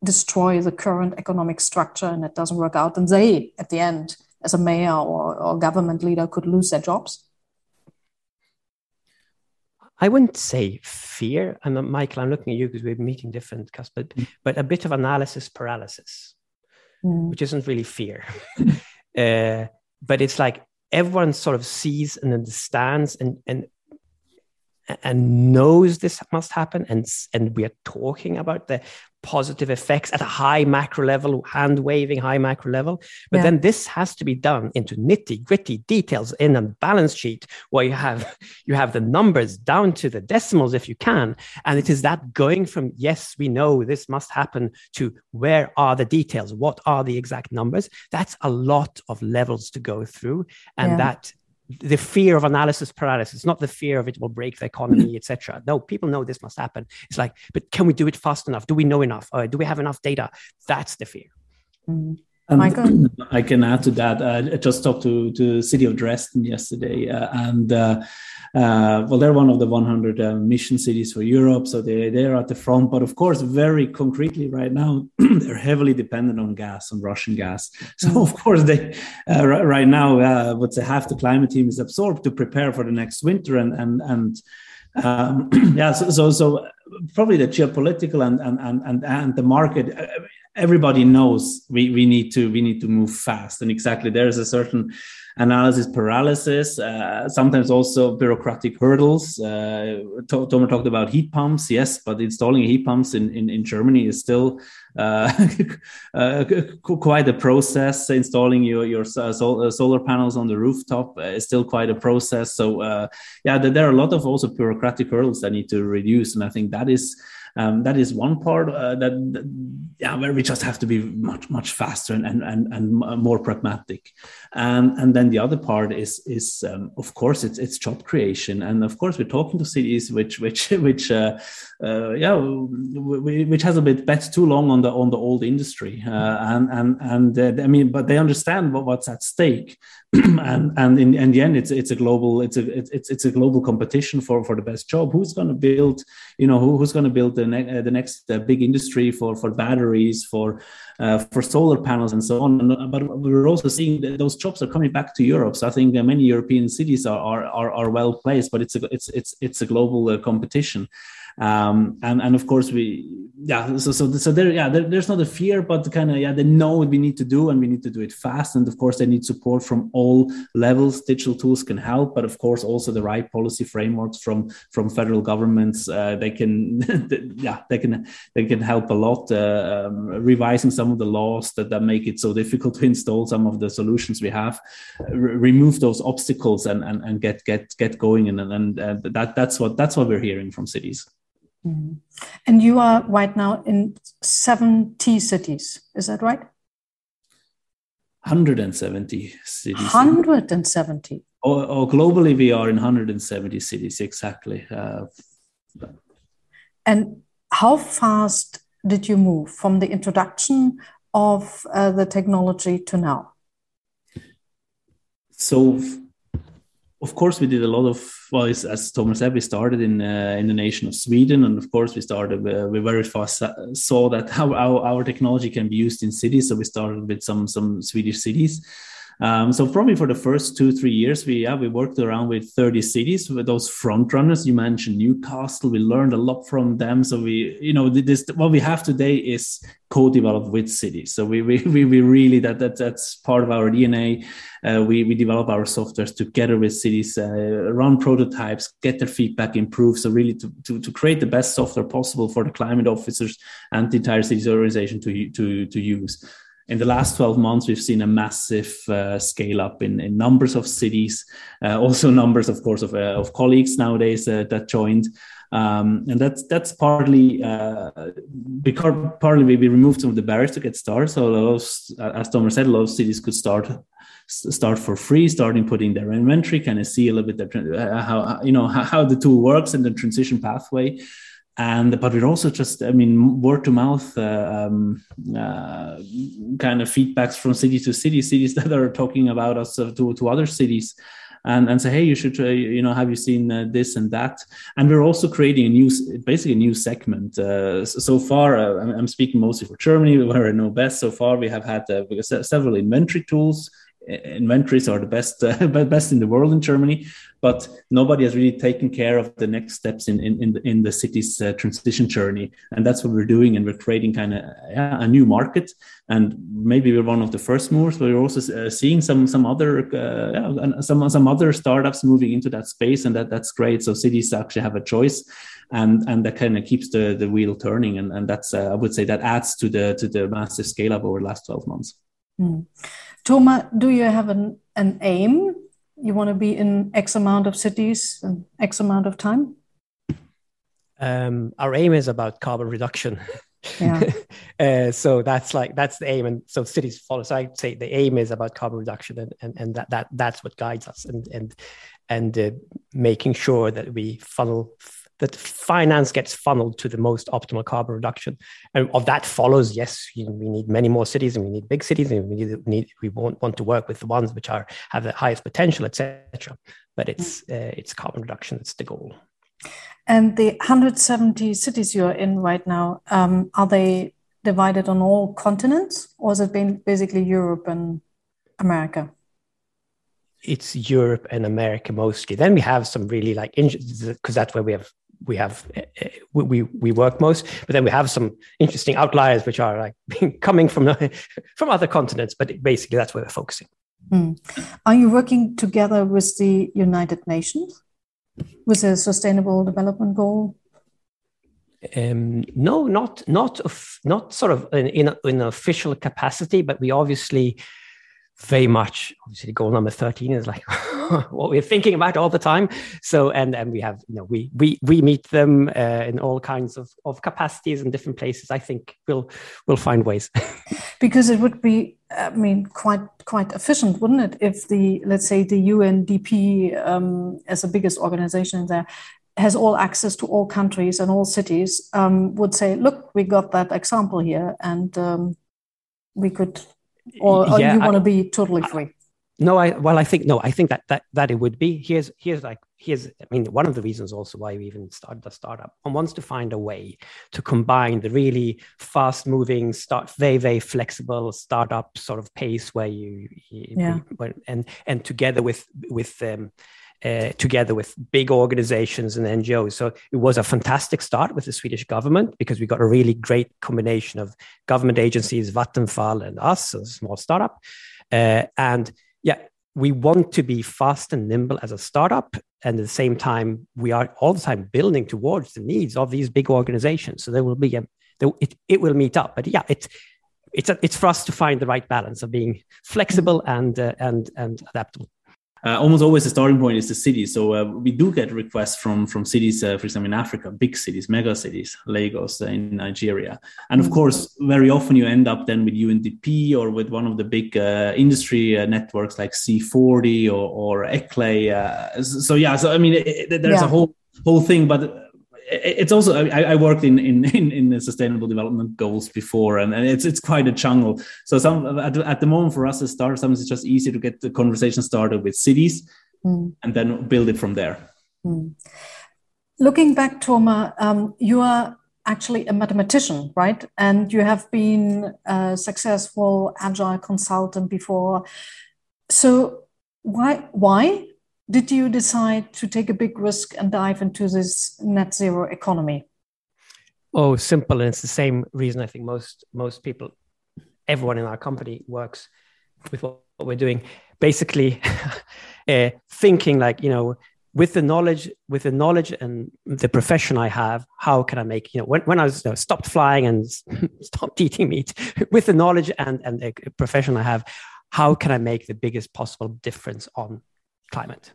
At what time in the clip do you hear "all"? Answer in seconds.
169.92-170.32, 375.00-375.32, 412.16-412.28, 416.18-416.40, 429.56-429.76, 430.26-430.46, 431.10-431.24, 474.20-474.32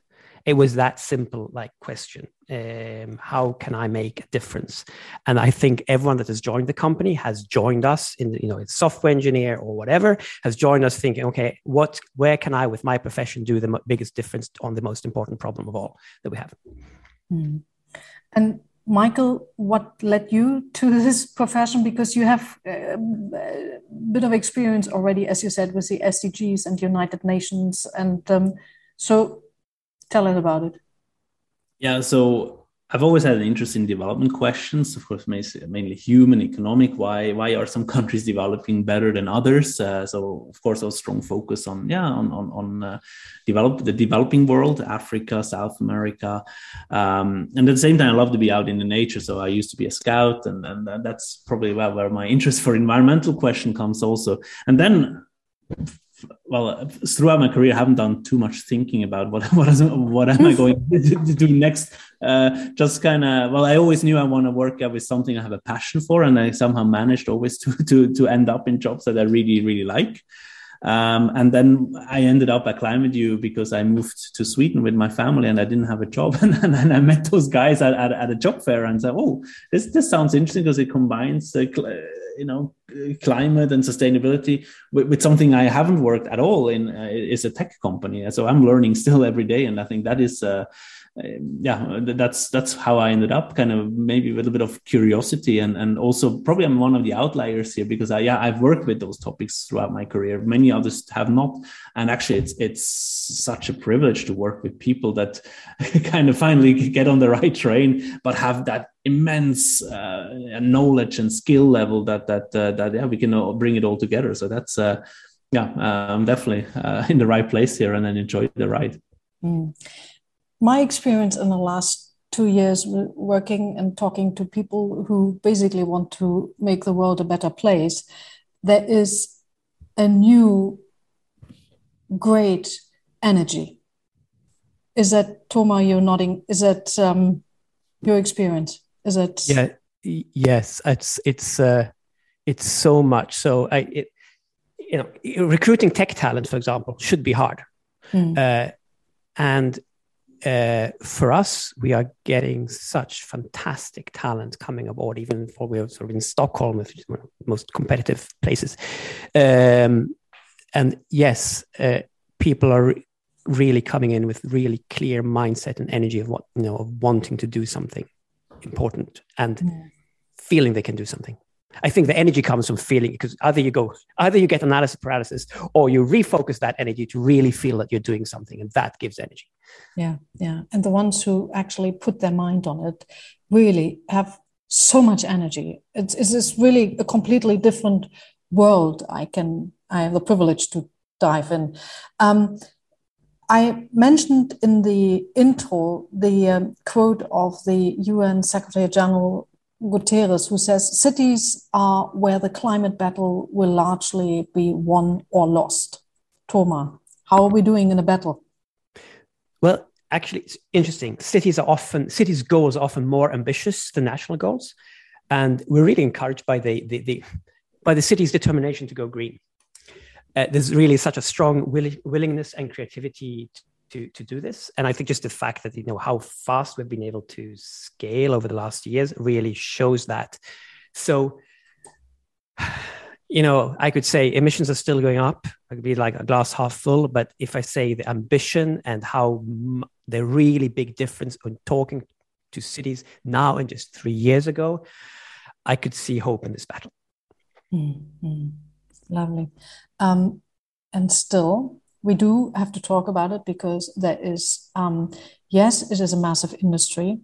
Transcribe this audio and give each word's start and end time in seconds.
it 0.45 0.53
was 0.53 0.75
that 0.75 0.99
simple 0.99 1.49
like 1.53 1.71
question 1.79 2.27
um, 2.49 3.19
how 3.31 3.53
can 3.63 3.73
i 3.75 3.87
make 3.87 4.15
a 4.21 4.27
difference 4.37 4.85
and 5.27 5.39
i 5.39 5.49
think 5.61 5.83
everyone 5.87 6.17
that 6.17 6.27
has 6.27 6.41
joined 6.41 6.67
the 6.67 6.81
company 6.85 7.13
has 7.13 7.43
joined 7.43 7.85
us 7.85 8.15
in 8.21 8.33
you 8.43 8.49
know 8.51 8.63
software 8.65 9.11
engineer 9.11 9.55
or 9.57 9.75
whatever 9.75 10.17
has 10.43 10.55
joined 10.55 10.83
us 10.83 10.95
thinking 10.97 11.25
okay 11.25 11.59
what 11.63 11.99
where 12.15 12.37
can 12.37 12.53
i 12.53 12.65
with 12.67 12.83
my 12.83 12.97
profession 12.97 13.43
do 13.43 13.59
the 13.59 13.79
biggest 13.87 14.15
difference 14.15 14.49
on 14.61 14.75
the 14.75 14.81
most 14.81 15.05
important 15.05 15.39
problem 15.39 15.67
of 15.67 15.75
all 15.75 15.97
that 16.23 16.29
we 16.29 16.37
have 16.37 16.53
mm. 17.31 17.61
and 18.33 18.59
Michael, 19.01 19.47
what 19.55 20.01
led 20.01 20.31
you 20.31 20.63
to 20.73 20.89
this 20.89 21.23
profession? 21.27 21.83
Because 21.83 22.15
you 22.15 22.25
have 22.25 22.57
a 22.65 22.97
bit 24.11 24.23
of 24.23 24.33
experience 24.33 24.87
already, 24.87 25.27
as 25.27 25.43
you 25.43 25.51
said, 25.51 25.75
with 25.75 25.87
the 25.89 25.99
SDGs 25.99 26.65
and 26.65 26.81
United 26.81 27.23
Nations. 27.23 27.85
And 27.95 28.23
um, 28.31 28.55
so, 28.97 29.43
Tell 30.09 30.27
us 30.27 30.37
about 30.37 30.63
it. 30.63 30.81
Yeah, 31.79 32.01
so 32.01 32.59
I've 32.91 33.03
always 33.03 33.21
had 33.21 33.35
an 33.35 33.43
interest 33.43 33.75
in 33.75 33.85
development 33.85 34.33
questions, 34.33 34.97
of 34.97 35.07
course, 35.07 35.27
mainly 35.27 35.93
human, 35.93 36.41
economic. 36.41 36.95
Why 36.95 37.33
why 37.33 37.53
are 37.53 37.67
some 37.67 37.85
countries 37.95 38.25
developing 38.25 38.83
better 38.83 39.13
than 39.13 39.27
others? 39.27 39.79
Uh, 39.79 40.07
so, 40.07 40.47
of 40.49 40.59
course, 40.63 40.81
a 40.81 40.91
strong 40.91 41.21
focus 41.21 41.67
on 41.67 41.87
yeah 41.87 42.03
on 42.03 42.31
on, 42.31 42.51
on 42.51 42.83
uh, 42.83 42.99
develop 43.45 43.85
the 43.85 43.93
developing 43.93 44.47
world, 44.47 44.81
Africa, 44.81 45.43
South 45.43 45.79
America, 45.79 46.43
um, 46.89 47.49
and 47.55 47.69
at 47.69 47.75
the 47.75 47.85
same 47.87 47.99
time, 47.99 48.15
I 48.15 48.17
love 48.17 48.31
to 48.31 48.39
be 48.39 48.51
out 48.51 48.67
in 48.67 48.79
the 48.79 48.85
nature. 48.85 49.19
So 49.19 49.39
I 49.39 49.49
used 49.49 49.69
to 49.69 49.77
be 49.77 49.85
a 49.85 49.91
scout, 49.91 50.47
and 50.47 50.65
and 50.65 51.05
that's 51.05 51.43
probably 51.45 51.73
where, 51.73 51.91
where 51.91 52.09
my 52.09 52.25
interest 52.25 52.61
for 52.61 52.75
environmental 52.75 53.35
question 53.35 53.71
comes 53.71 54.01
also. 54.01 54.39
And 54.65 54.79
then 54.79 55.23
well 56.45 56.87
throughout 57.07 57.39
my 57.39 57.47
career 57.47 57.73
i 57.73 57.77
haven't 57.77 57.95
done 57.95 58.23
too 58.23 58.37
much 58.37 58.61
thinking 58.61 59.03
about 59.03 59.31
what 59.31 59.43
what, 59.53 59.67
is, 59.67 59.81
what 59.81 60.29
am 60.29 60.45
i 60.45 60.53
going 60.53 60.75
to 60.91 61.33
do 61.33 61.47
next. 61.47 61.93
Uh, 62.21 62.69
just 62.75 63.01
kind 63.01 63.23
of 63.23 63.51
well 63.51 63.65
i 63.65 63.75
always 63.75 64.03
knew 64.03 64.17
i 64.17 64.23
want 64.23 64.45
to 64.45 64.51
work 64.51 64.79
with 64.79 65.03
something 65.03 65.37
i 65.37 65.41
have 65.41 65.51
a 65.51 65.61
passion 65.61 66.01
for 66.01 66.23
and 66.23 66.39
i 66.39 66.51
somehow 66.51 66.83
managed 66.83 67.29
always 67.29 67.57
to 67.57 67.71
to 67.89 68.13
to 68.13 68.27
end 68.27 68.49
up 68.49 68.67
in 68.67 68.79
jobs 68.79 69.05
that 69.05 69.17
i 69.17 69.23
really 69.23 69.65
really 69.65 69.85
like 69.85 70.21
Um, 70.81 71.31
and 71.35 71.51
then 71.51 71.93
I 72.09 72.21
ended 72.21 72.49
up 72.49 72.65
at 72.65 72.79
ClimateView 72.79 73.41
because 73.41 73.73
I 73.73 73.83
moved 73.83 74.35
to 74.35 74.45
Sweden 74.45 74.81
with 74.81 74.93
my 74.93 75.09
family 75.09 75.49
and 75.49 75.59
I 75.59 75.65
didn't 75.65 75.87
have 75.87 76.01
a 76.01 76.05
job. 76.05 76.37
And 76.41 76.73
then 76.73 76.91
I 76.91 76.99
met 76.99 77.29
those 77.29 77.47
guys 77.47 77.81
at, 77.81 77.93
at, 77.93 78.11
at, 78.11 78.29
a 78.29 78.35
job 78.35 78.63
fair 78.63 78.85
and 78.85 79.01
said, 79.01 79.13
"Oh, 79.15 79.43
this 79.71 79.91
this 79.91 80.09
sounds 80.09 80.33
interesting 80.33 80.63
because 80.63 80.79
it 80.79 80.89
combines 80.89 81.51
the." 81.51 81.67
you 82.39 82.45
know 82.45 82.73
climate 83.21 83.71
and 83.71 83.83
sustainability 83.83 84.65
with, 84.93 85.09
with, 85.09 85.21
something 85.21 85.53
I 85.53 85.63
haven't 85.63 86.01
worked 86.01 86.27
at 86.27 86.39
all 86.39 86.69
in 86.69 86.87
uh, 86.95 87.09
is 87.11 87.43
a 87.43 87.51
tech 87.51 87.73
company. 87.81 88.31
So 88.31 88.47
I'm 88.47 88.65
learning 88.65 88.95
still 88.95 89.25
every 89.25 89.43
day, 89.43 89.65
and 89.65 89.79
I 89.79 89.83
think 89.83 90.05
that 90.05 90.21
is 90.21 90.41
uh, 90.41 90.63
yeah, 91.61 91.99
that's 92.01 92.49
that's 92.49 92.73
how 92.73 92.97
I 92.97 93.11
ended 93.11 93.31
up, 93.31 93.55
kind 93.55 93.71
of 93.71 93.91
maybe 93.91 94.31
a 94.31 94.33
little 94.33 94.51
bit 94.51 94.61
of 94.61 94.83
curiosity, 94.85 95.59
and 95.59 95.75
and 95.77 95.97
also 95.97 96.39
probably 96.39 96.65
I'm 96.65 96.79
one 96.79 96.95
of 96.95 97.03
the 97.03 97.13
outliers 97.13 97.75
here 97.75 97.85
because 97.85 98.11
I 98.11 98.19
yeah 98.19 98.39
I've 98.39 98.61
worked 98.61 98.85
with 98.85 98.99
those 98.99 99.17
topics 99.17 99.65
throughout 99.65 99.91
my 99.91 100.05
career. 100.05 100.39
Many 100.39 100.71
others 100.71 101.09
have 101.11 101.29
not, 101.29 101.55
and 101.95 102.09
actually 102.09 102.39
it's 102.39 102.53
it's 102.59 102.83
such 103.43 103.69
a 103.69 103.73
privilege 103.73 104.25
to 104.25 104.33
work 104.33 104.63
with 104.63 104.79
people 104.79 105.13
that 105.13 105.41
kind 106.05 106.29
of 106.29 106.37
finally 106.37 106.89
get 106.89 107.07
on 107.07 107.19
the 107.19 107.29
right 107.29 107.53
train, 107.53 108.19
but 108.23 108.35
have 108.35 108.65
that 108.65 108.89
immense 109.05 109.81
uh, 109.81 110.59
knowledge 110.61 111.19
and 111.19 111.31
skill 111.31 111.65
level 111.65 112.03
that 112.05 112.27
that 112.27 112.55
uh, 112.55 112.71
that 112.71 112.93
yeah 112.93 113.05
we 113.05 113.17
can 113.17 113.57
bring 113.57 113.75
it 113.75 113.83
all 113.83 113.97
together. 113.97 114.33
So 114.33 114.47
that's 114.47 114.77
uh, 114.77 115.03
yeah 115.51 115.73
I'm 115.75 116.25
definitely 116.25 116.65
uh, 116.75 117.05
in 117.09 117.17
the 117.17 117.27
right 117.27 117.49
place 117.49 117.77
here, 117.77 117.93
and 117.93 118.05
then 118.05 118.15
enjoy 118.15 118.49
the 118.55 118.69
ride. 118.69 119.01
Mm 119.43 119.73
my 120.59 120.81
experience 120.81 121.37
in 121.37 121.49
the 121.49 121.57
last 121.57 122.13
two 122.31 122.47
years 122.47 122.85
working 122.87 123.75
and 123.77 123.97
talking 123.97 124.35
to 124.35 124.45
people 124.45 125.05
who 125.07 125.39
basically 125.43 125.83
want 125.83 126.11
to 126.11 126.53
make 126.59 126.83
the 126.83 126.93
world 126.93 127.19
a 127.19 127.23
better 127.23 127.49
place, 127.49 128.03
there 128.61 128.83
is 128.83 129.35
a 129.97 130.07
new 130.07 130.79
great 132.17 132.79
energy. 133.23 133.79
Is 134.95 135.11
that 135.11 135.49
Tomer? 135.49 135.87
You're 135.87 136.01
nodding. 136.01 136.43
Is 136.47 136.59
that 136.59 136.97
um, 136.99 137.43
your 138.01 138.17
experience? 138.17 138.81
Is 139.05 139.17
it? 139.17 139.43
Yeah. 139.47 139.69
Yes. 140.03 140.81
It's 140.85 141.19
it's 141.25 141.59
uh, 141.59 141.91
it's 142.45 142.65
so 142.65 143.01
much. 143.03 143.35
So 143.35 143.67
I 143.71 143.77
it, 143.91 144.07
you 144.77 144.97
know 144.97 145.45
recruiting 145.45 145.91
tech 145.91 146.09
talent, 146.15 146.47
for 146.47 146.57
example, 146.57 146.97
should 146.99 147.23
be 147.23 147.31
hard. 147.31 147.61
Mm. 148.11 148.37
Uh, 148.37 148.71
and 149.37 149.79
uh, 150.45 150.89
for 151.03 151.31
us, 151.31 151.73
we 151.77 151.93
are 151.93 152.11
getting 152.23 152.67
such 152.67 153.23
fantastic 153.23 154.11
talent 154.13 154.57
coming 154.59 154.87
aboard, 154.87 155.19
even 155.19 155.47
for 155.47 155.67
we're 155.67 155.87
sort 155.89 156.09
of 156.09 156.15
in 156.15 156.21
Stockholm, 156.21 156.77
which 156.77 156.97
is 156.97 157.05
one 157.07 157.19
of 157.19 157.29
the 157.39 157.49
most 157.49 157.73
competitive 157.73 158.27
places. 158.41 158.77
Um, 159.35 160.15
and 160.73 160.99
yes, 161.09 161.63
uh, 161.77 161.99
people 162.39 162.71
are 162.71 162.85
re- 162.85 163.05
really 163.45 163.81
coming 163.81 164.11
in 164.11 164.27
with 164.27 164.43
really 164.45 164.83
clear 164.89 165.23
mindset 165.23 165.79
and 165.79 165.89
energy 165.89 166.19
of 166.19 166.29
what 166.29 166.43
you 166.55 166.63
know 166.63 166.77
of 166.77 167.01
wanting 167.01 167.37
to 167.37 167.47
do 167.47 167.65
something 167.65 168.07
important 168.61 169.21
and 169.37 169.61
feeling 170.37 170.73
they 170.73 170.81
can 170.81 170.95
do 170.95 171.05
something. 171.05 171.37
I 171.83 171.89
think 171.89 172.07
the 172.07 172.17
energy 172.17 172.41
comes 172.41 172.67
from 172.67 172.77
feeling 172.77 173.11
because 173.11 173.35
either 173.41 173.61
you 173.61 173.71
go, 173.71 173.93
either 174.17 174.37
you 174.37 174.47
get 174.47 174.63
analysis 174.63 174.95
paralysis 174.95 175.45
or 175.73 175.89
you 175.89 176.05
refocus 176.05 176.59
that 176.59 176.75
energy 176.79 177.05
to 177.07 177.19
really 177.19 177.51
feel 177.51 177.77
that 177.77 177.91
you're 177.91 177.99
doing 177.99 178.25
something, 178.25 178.59
and 178.59 178.71
that 178.71 178.97
gives 178.99 179.19
energy. 179.19 179.45
Yeah, 179.95 180.15
yeah. 180.39 180.61
And 180.71 180.83
the 180.83 180.89
ones 180.89 181.23
who 181.23 181.51
actually 181.53 181.91
put 181.91 182.19
their 182.19 182.31
mind 182.31 182.67
on 182.67 182.85
it 182.85 183.05
really 183.49 183.99
have 184.09 184.39
so 184.67 185.01
much 185.01 185.23
energy. 185.23 185.81
It's, 185.93 186.15
it's 186.15 186.57
really 186.57 186.95
a 186.99 187.03
completely 187.03 187.57
different 187.57 188.07
world. 188.51 189.03
I 189.09 189.25
can, 189.25 189.73
I 189.89 190.03
have 190.03 190.13
the 190.13 190.21
privilege 190.21 190.69
to 190.71 190.89
dive 191.19 191.51
in. 191.51 191.77
Um, 192.19 192.59
I 193.49 193.87
mentioned 193.91 194.53
in 194.61 194.83
the 194.83 195.25
intro 195.35 196.07
the 196.13 196.49
um, 196.49 196.75
quote 196.85 197.23
of 197.31 197.63
the 197.65 197.95
UN 197.97 198.43
Secretary 198.43 198.87
General 198.87 199.48
Guterres, 199.81 200.49
who 200.49 200.57
says 200.57 200.99
cities 200.99 201.67
are 201.73 202.07
where 202.13 202.39
the 202.39 202.49
climate 202.49 202.97
battle 202.97 203.47
will 203.51 203.71
largely 203.71 204.49
be 204.53 204.73
won 204.73 205.21
or 205.29 205.47
lost. 205.47 206.01
Tomer, 206.49 206.99
how 207.25 207.43
are 207.43 207.49
we 207.49 207.61
doing 207.61 207.91
in 207.91 207.99
a 207.99 208.03
battle? 208.03 208.43
Well, 209.61 209.87
actually, 210.11 210.41
it's 210.41 210.57
interesting. 210.73 211.17
Cities 211.19 211.59
are 211.59 211.67
often 211.67 212.09
cities' 212.09 212.43
goals 212.43 212.75
are 212.75 212.83
often 212.83 213.07
more 213.07 213.31
ambitious 213.31 213.91
than 213.91 214.03
national 214.03 214.37
goals, 214.37 214.75
and 215.29 215.63
we're 215.67 215.85
really 215.85 216.03
encouraged 216.03 216.45
by 216.45 216.59
the, 216.59 216.85
the, 216.87 216.99
the 216.99 217.23
by 217.83 217.93
the 217.93 218.01
city's 218.01 218.31
determination 218.31 218.87
to 218.87 218.95
go 218.95 219.07
green. 219.07 219.39
Uh, 220.35 220.47
there's 220.51 220.75
really 220.75 220.97
such 220.97 221.17
a 221.17 221.21
strong 221.21 221.71
will, 221.71 221.89
willingness 222.03 222.53
and 222.53 222.71
creativity 222.71 223.49
to, 223.91 224.07
to 224.09 224.23
do 224.23 224.41
this. 224.41 224.71
And 224.77 224.87
I 224.87 224.93
think 224.93 225.07
just 225.07 225.23
the 225.23 225.29
fact 225.29 225.63
that, 225.63 225.75
you 225.75 225.83
know, 225.83 225.97
how 225.97 226.19
fast 226.19 226.77
we've 226.77 226.89
been 226.89 227.03
able 227.03 227.21
to 227.23 227.55
scale 227.55 228.33
over 228.33 228.47
the 228.47 228.55
last 228.55 228.85
years 228.85 229.13
really 229.17 229.53
shows 229.53 230.05
that. 230.07 230.37
So, 230.93 231.39
you 233.29 233.43
know, 233.43 233.75
I 233.79 233.91
could 233.91 234.05
say 234.05 234.33
emissions 234.33 234.69
are 234.69 234.75
still 234.75 235.01
going 235.01 235.19
up. 235.19 235.47
I 235.71 235.75
could 235.75 235.83
be 235.83 235.95
like 235.95 236.19
a 236.19 236.25
glass 236.25 236.53
half 236.53 236.73
full. 236.73 237.07
But 237.07 237.31
if 237.39 237.55
I 237.55 237.61
say 237.61 237.93
the 237.93 238.09
ambition 238.09 238.81
and 238.85 239.03
how 239.03 239.43
m- 239.45 239.83
the 240.07 240.25
really 240.25 240.67
big 240.67 240.95
difference 240.95 241.37
when 241.43 241.57
talking 241.65 242.03
to 242.51 242.61
cities 242.61 243.03
now 243.23 243.57
and 243.57 243.69
just 243.69 243.95
three 243.95 244.11
years 244.11 244.47
ago, 244.47 244.85
I 245.65 245.75
could 245.75 245.93
see 245.93 246.17
hope 246.17 246.45
in 246.45 246.53
this 246.53 246.65
battle. 246.65 246.91
Mm-hmm. 247.73 248.47
Lovely. 249.09 249.49
Um, 249.99 250.41
and 250.93 251.11
still, 251.11 251.81
we 252.01 252.13
do 252.13 252.51
have 252.55 252.71
to 252.71 252.81
talk 252.81 253.07
about 253.07 253.31
it 253.31 253.41
because 253.45 253.93
there 253.95 254.17
is, 254.21 254.69
um, 254.75 255.11
yes, 255.49 255.91
it 255.91 255.99
is 255.99 256.13
a 256.13 256.17
massive 256.17 256.55
industry. 256.61 257.19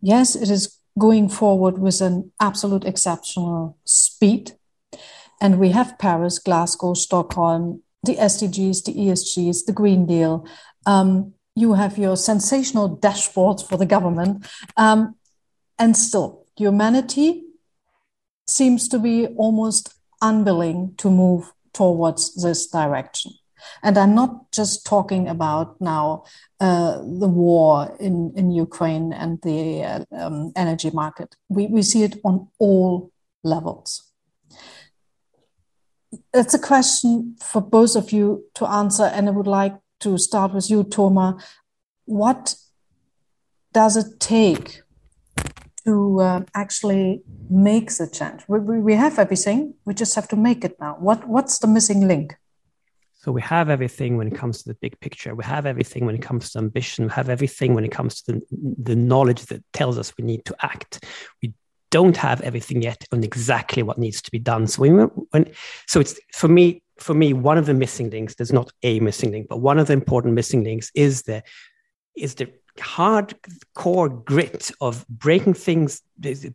Yes, 0.00 0.34
it 0.34 0.50
is 0.50 0.78
going 0.98 1.28
forward 1.28 1.78
with 1.78 2.00
an 2.00 2.32
absolute 2.40 2.84
exceptional 2.84 3.76
speed. 3.84 4.52
And 5.40 5.58
we 5.58 5.70
have 5.70 5.98
Paris, 5.98 6.38
Glasgow, 6.38 6.94
Stockholm, 6.94 7.82
the 8.02 8.16
SDGs, 8.16 8.84
the 8.84 8.94
ESGs, 8.94 9.64
the 9.66 9.72
Green 9.72 10.06
Deal. 10.06 10.46
Um, 10.86 11.34
you 11.54 11.74
have 11.74 11.98
your 11.98 12.16
sensational 12.16 12.96
dashboards 12.98 13.66
for 13.66 13.76
the 13.76 13.86
government. 13.86 14.46
Um, 14.76 15.16
and 15.78 15.96
still, 15.96 16.46
humanity 16.56 17.44
seems 18.46 18.88
to 18.88 18.98
be 18.98 19.28
almost 19.28 19.94
unwilling 20.20 20.94
to 20.98 21.10
move 21.10 21.52
towards 21.72 22.42
this 22.42 22.66
direction. 22.66 23.32
And 23.82 23.96
I'm 23.98 24.14
not 24.14 24.50
just 24.52 24.86
talking 24.86 25.28
about 25.28 25.80
now 25.80 26.24
uh, 26.60 26.98
the 26.98 27.28
war 27.28 27.96
in, 27.98 28.32
in 28.36 28.50
Ukraine 28.50 29.12
and 29.12 29.40
the 29.42 29.82
uh, 29.82 30.04
um, 30.12 30.52
energy 30.56 30.90
market. 30.90 31.36
We, 31.48 31.66
we 31.66 31.82
see 31.82 32.02
it 32.02 32.20
on 32.24 32.48
all 32.58 33.10
levels. 33.42 34.10
It's 36.34 36.54
a 36.54 36.58
question 36.58 37.36
for 37.40 37.60
both 37.60 37.96
of 37.96 38.12
you 38.12 38.44
to 38.54 38.66
answer, 38.66 39.04
and 39.04 39.28
I 39.28 39.32
would 39.32 39.46
like 39.46 39.76
to 40.00 40.18
start 40.18 40.52
with 40.52 40.68
you, 40.70 40.84
Tomer. 40.84 41.40
What 42.04 42.56
does 43.72 43.96
it 43.96 44.18
take 44.18 44.82
to 45.84 46.20
uh, 46.20 46.40
actually 46.54 47.22
make 47.48 47.90
the 47.94 48.08
change? 48.08 48.42
We, 48.48 48.58
we 48.58 48.94
have 48.94 49.18
everything, 49.18 49.74
we 49.84 49.94
just 49.94 50.14
have 50.14 50.28
to 50.28 50.36
make 50.36 50.64
it 50.64 50.76
now. 50.80 50.96
What, 50.98 51.28
what's 51.28 51.58
the 51.58 51.68
missing 51.68 52.06
link? 52.08 52.36
So 53.22 53.32
we 53.32 53.42
have 53.42 53.68
everything 53.68 54.16
when 54.16 54.28
it 54.28 54.34
comes 54.34 54.62
to 54.62 54.70
the 54.70 54.74
big 54.80 54.98
picture. 55.00 55.34
We 55.34 55.44
have 55.44 55.66
everything 55.66 56.06
when 56.06 56.14
it 56.14 56.22
comes 56.22 56.50
to 56.52 56.58
ambition. 56.58 57.04
We 57.04 57.12
have 57.12 57.28
everything 57.28 57.74
when 57.74 57.84
it 57.84 57.92
comes 57.92 58.22
to 58.22 58.32
the, 58.32 58.42
the 58.82 58.96
knowledge 58.96 59.44
that 59.46 59.62
tells 59.74 59.98
us 59.98 60.14
we 60.16 60.24
need 60.24 60.46
to 60.46 60.56
act. 60.62 61.04
We 61.42 61.52
don't 61.90 62.16
have 62.16 62.40
everything 62.40 62.80
yet 62.80 63.04
on 63.12 63.22
exactly 63.22 63.82
what 63.82 63.98
needs 63.98 64.22
to 64.22 64.30
be 64.30 64.38
done. 64.38 64.66
So 64.66 64.82
when, 64.82 64.94
when 65.32 65.52
so 65.86 66.00
it's 66.00 66.18
for 66.32 66.48
me 66.48 66.82
for 66.96 67.12
me 67.12 67.34
one 67.34 67.58
of 67.58 67.66
the 67.66 67.74
missing 67.74 68.08
links. 68.08 68.36
There's 68.36 68.54
not 68.54 68.72
a 68.82 69.00
missing 69.00 69.32
link, 69.32 69.48
but 69.48 69.58
one 69.58 69.78
of 69.78 69.86
the 69.86 69.92
important 69.92 70.34
missing 70.34 70.64
links 70.64 70.90
is 70.94 71.22
the 71.22 71.42
is 72.16 72.36
the 72.36 72.50
hardcore 72.78 74.24
grit 74.24 74.70
of 74.80 75.06
breaking 75.08 75.54
things 75.54 76.00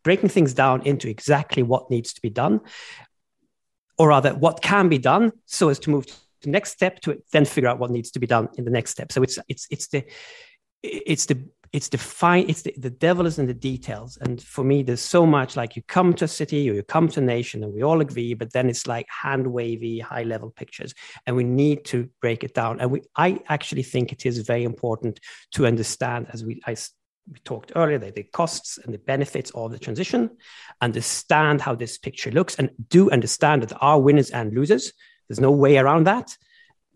breaking 0.04 0.30
things 0.30 0.56
down 0.56 0.82
into 0.84 1.10
exactly 1.10 1.62
what 1.62 1.92
needs 1.92 2.14
to 2.14 2.22
be 2.22 2.30
done, 2.30 2.62
or 4.00 4.08
rather 4.08 4.34
what 4.34 4.64
can 4.64 4.90
be 4.90 4.98
done, 4.98 5.32
so 5.46 5.70
as 5.70 5.78
to 5.80 5.92
move 5.92 6.06
the 6.46 6.52
next 6.52 6.72
step 6.72 7.02
to 7.02 7.22
then 7.32 7.46
figure 7.46 7.70
out 7.70 7.80
what 7.80 7.92
needs 7.92 8.12
to 8.12 8.20
be 8.20 8.28
done 8.28 8.50
in 8.58 8.66
the 8.66 8.72
next 8.72 8.92
step. 8.92 9.12
So 9.12 9.22
it's 9.24 9.38
it's 9.50 9.68
it's 9.70 9.88
the 9.88 10.06
it's 10.82 11.26
the 11.26 11.44
it's 11.74 11.90
the 11.90 11.98
fine 11.98 12.50
it's 12.50 12.62
the, 12.62 12.74
the 12.78 12.90
devil 12.90 13.26
is 13.26 13.38
in 13.38 13.48
the 13.48 13.54
details. 13.54 14.18
And 14.22 14.42
for 14.42 14.64
me 14.64 14.84
there's 14.84 15.02
so 15.02 15.26
much 15.26 15.56
like 15.56 15.76
you 15.76 15.82
come 15.88 16.14
to 16.16 16.26
a 16.26 16.28
city 16.28 16.70
or 16.70 16.74
you 16.74 16.84
come 16.84 17.08
to 17.10 17.20
a 17.20 17.24
nation 17.24 17.64
and 17.64 17.74
we 17.74 17.84
all 17.84 18.02
agree 18.02 18.34
but 18.34 18.54
then 18.54 18.70
it's 18.70 18.88
like 18.88 19.08
hand 19.10 19.48
wavy 19.48 20.00
high 20.00 20.24
level 20.24 20.52
pictures 20.52 20.94
and 21.26 21.36
we 21.36 21.44
need 21.44 21.84
to 21.86 22.10
break 22.22 22.44
it 22.44 22.54
down. 22.54 22.80
And 22.80 22.92
we 22.92 23.02
i 23.16 23.40
actually 23.50 23.84
think 23.84 24.12
it 24.12 24.26
is 24.26 24.40
very 24.40 24.64
important 24.64 25.20
to 25.52 25.66
understand 25.66 26.28
as 26.32 26.46
we 26.46 26.62
i 26.66 26.76
we 27.32 27.40
talked 27.40 27.72
earlier 27.76 27.98
the, 27.98 28.12
the 28.12 28.24
costs 28.24 28.78
and 28.78 28.94
the 28.94 29.00
benefits 29.00 29.52
of 29.56 29.72
the 29.72 29.80
transition 29.80 30.30
understand 30.82 31.60
how 31.62 31.74
this 31.74 31.98
picture 31.98 32.32
looks 32.32 32.56
and 32.56 32.70
do 32.90 33.10
understand 33.10 33.64
that 33.64 33.70
there 33.70 33.84
are 33.84 34.00
winners 34.00 34.30
and 34.30 34.54
losers 34.54 34.94
There's 35.28 35.40
no 35.40 35.52
way 35.52 35.78
around 35.78 36.06
that. 36.06 36.38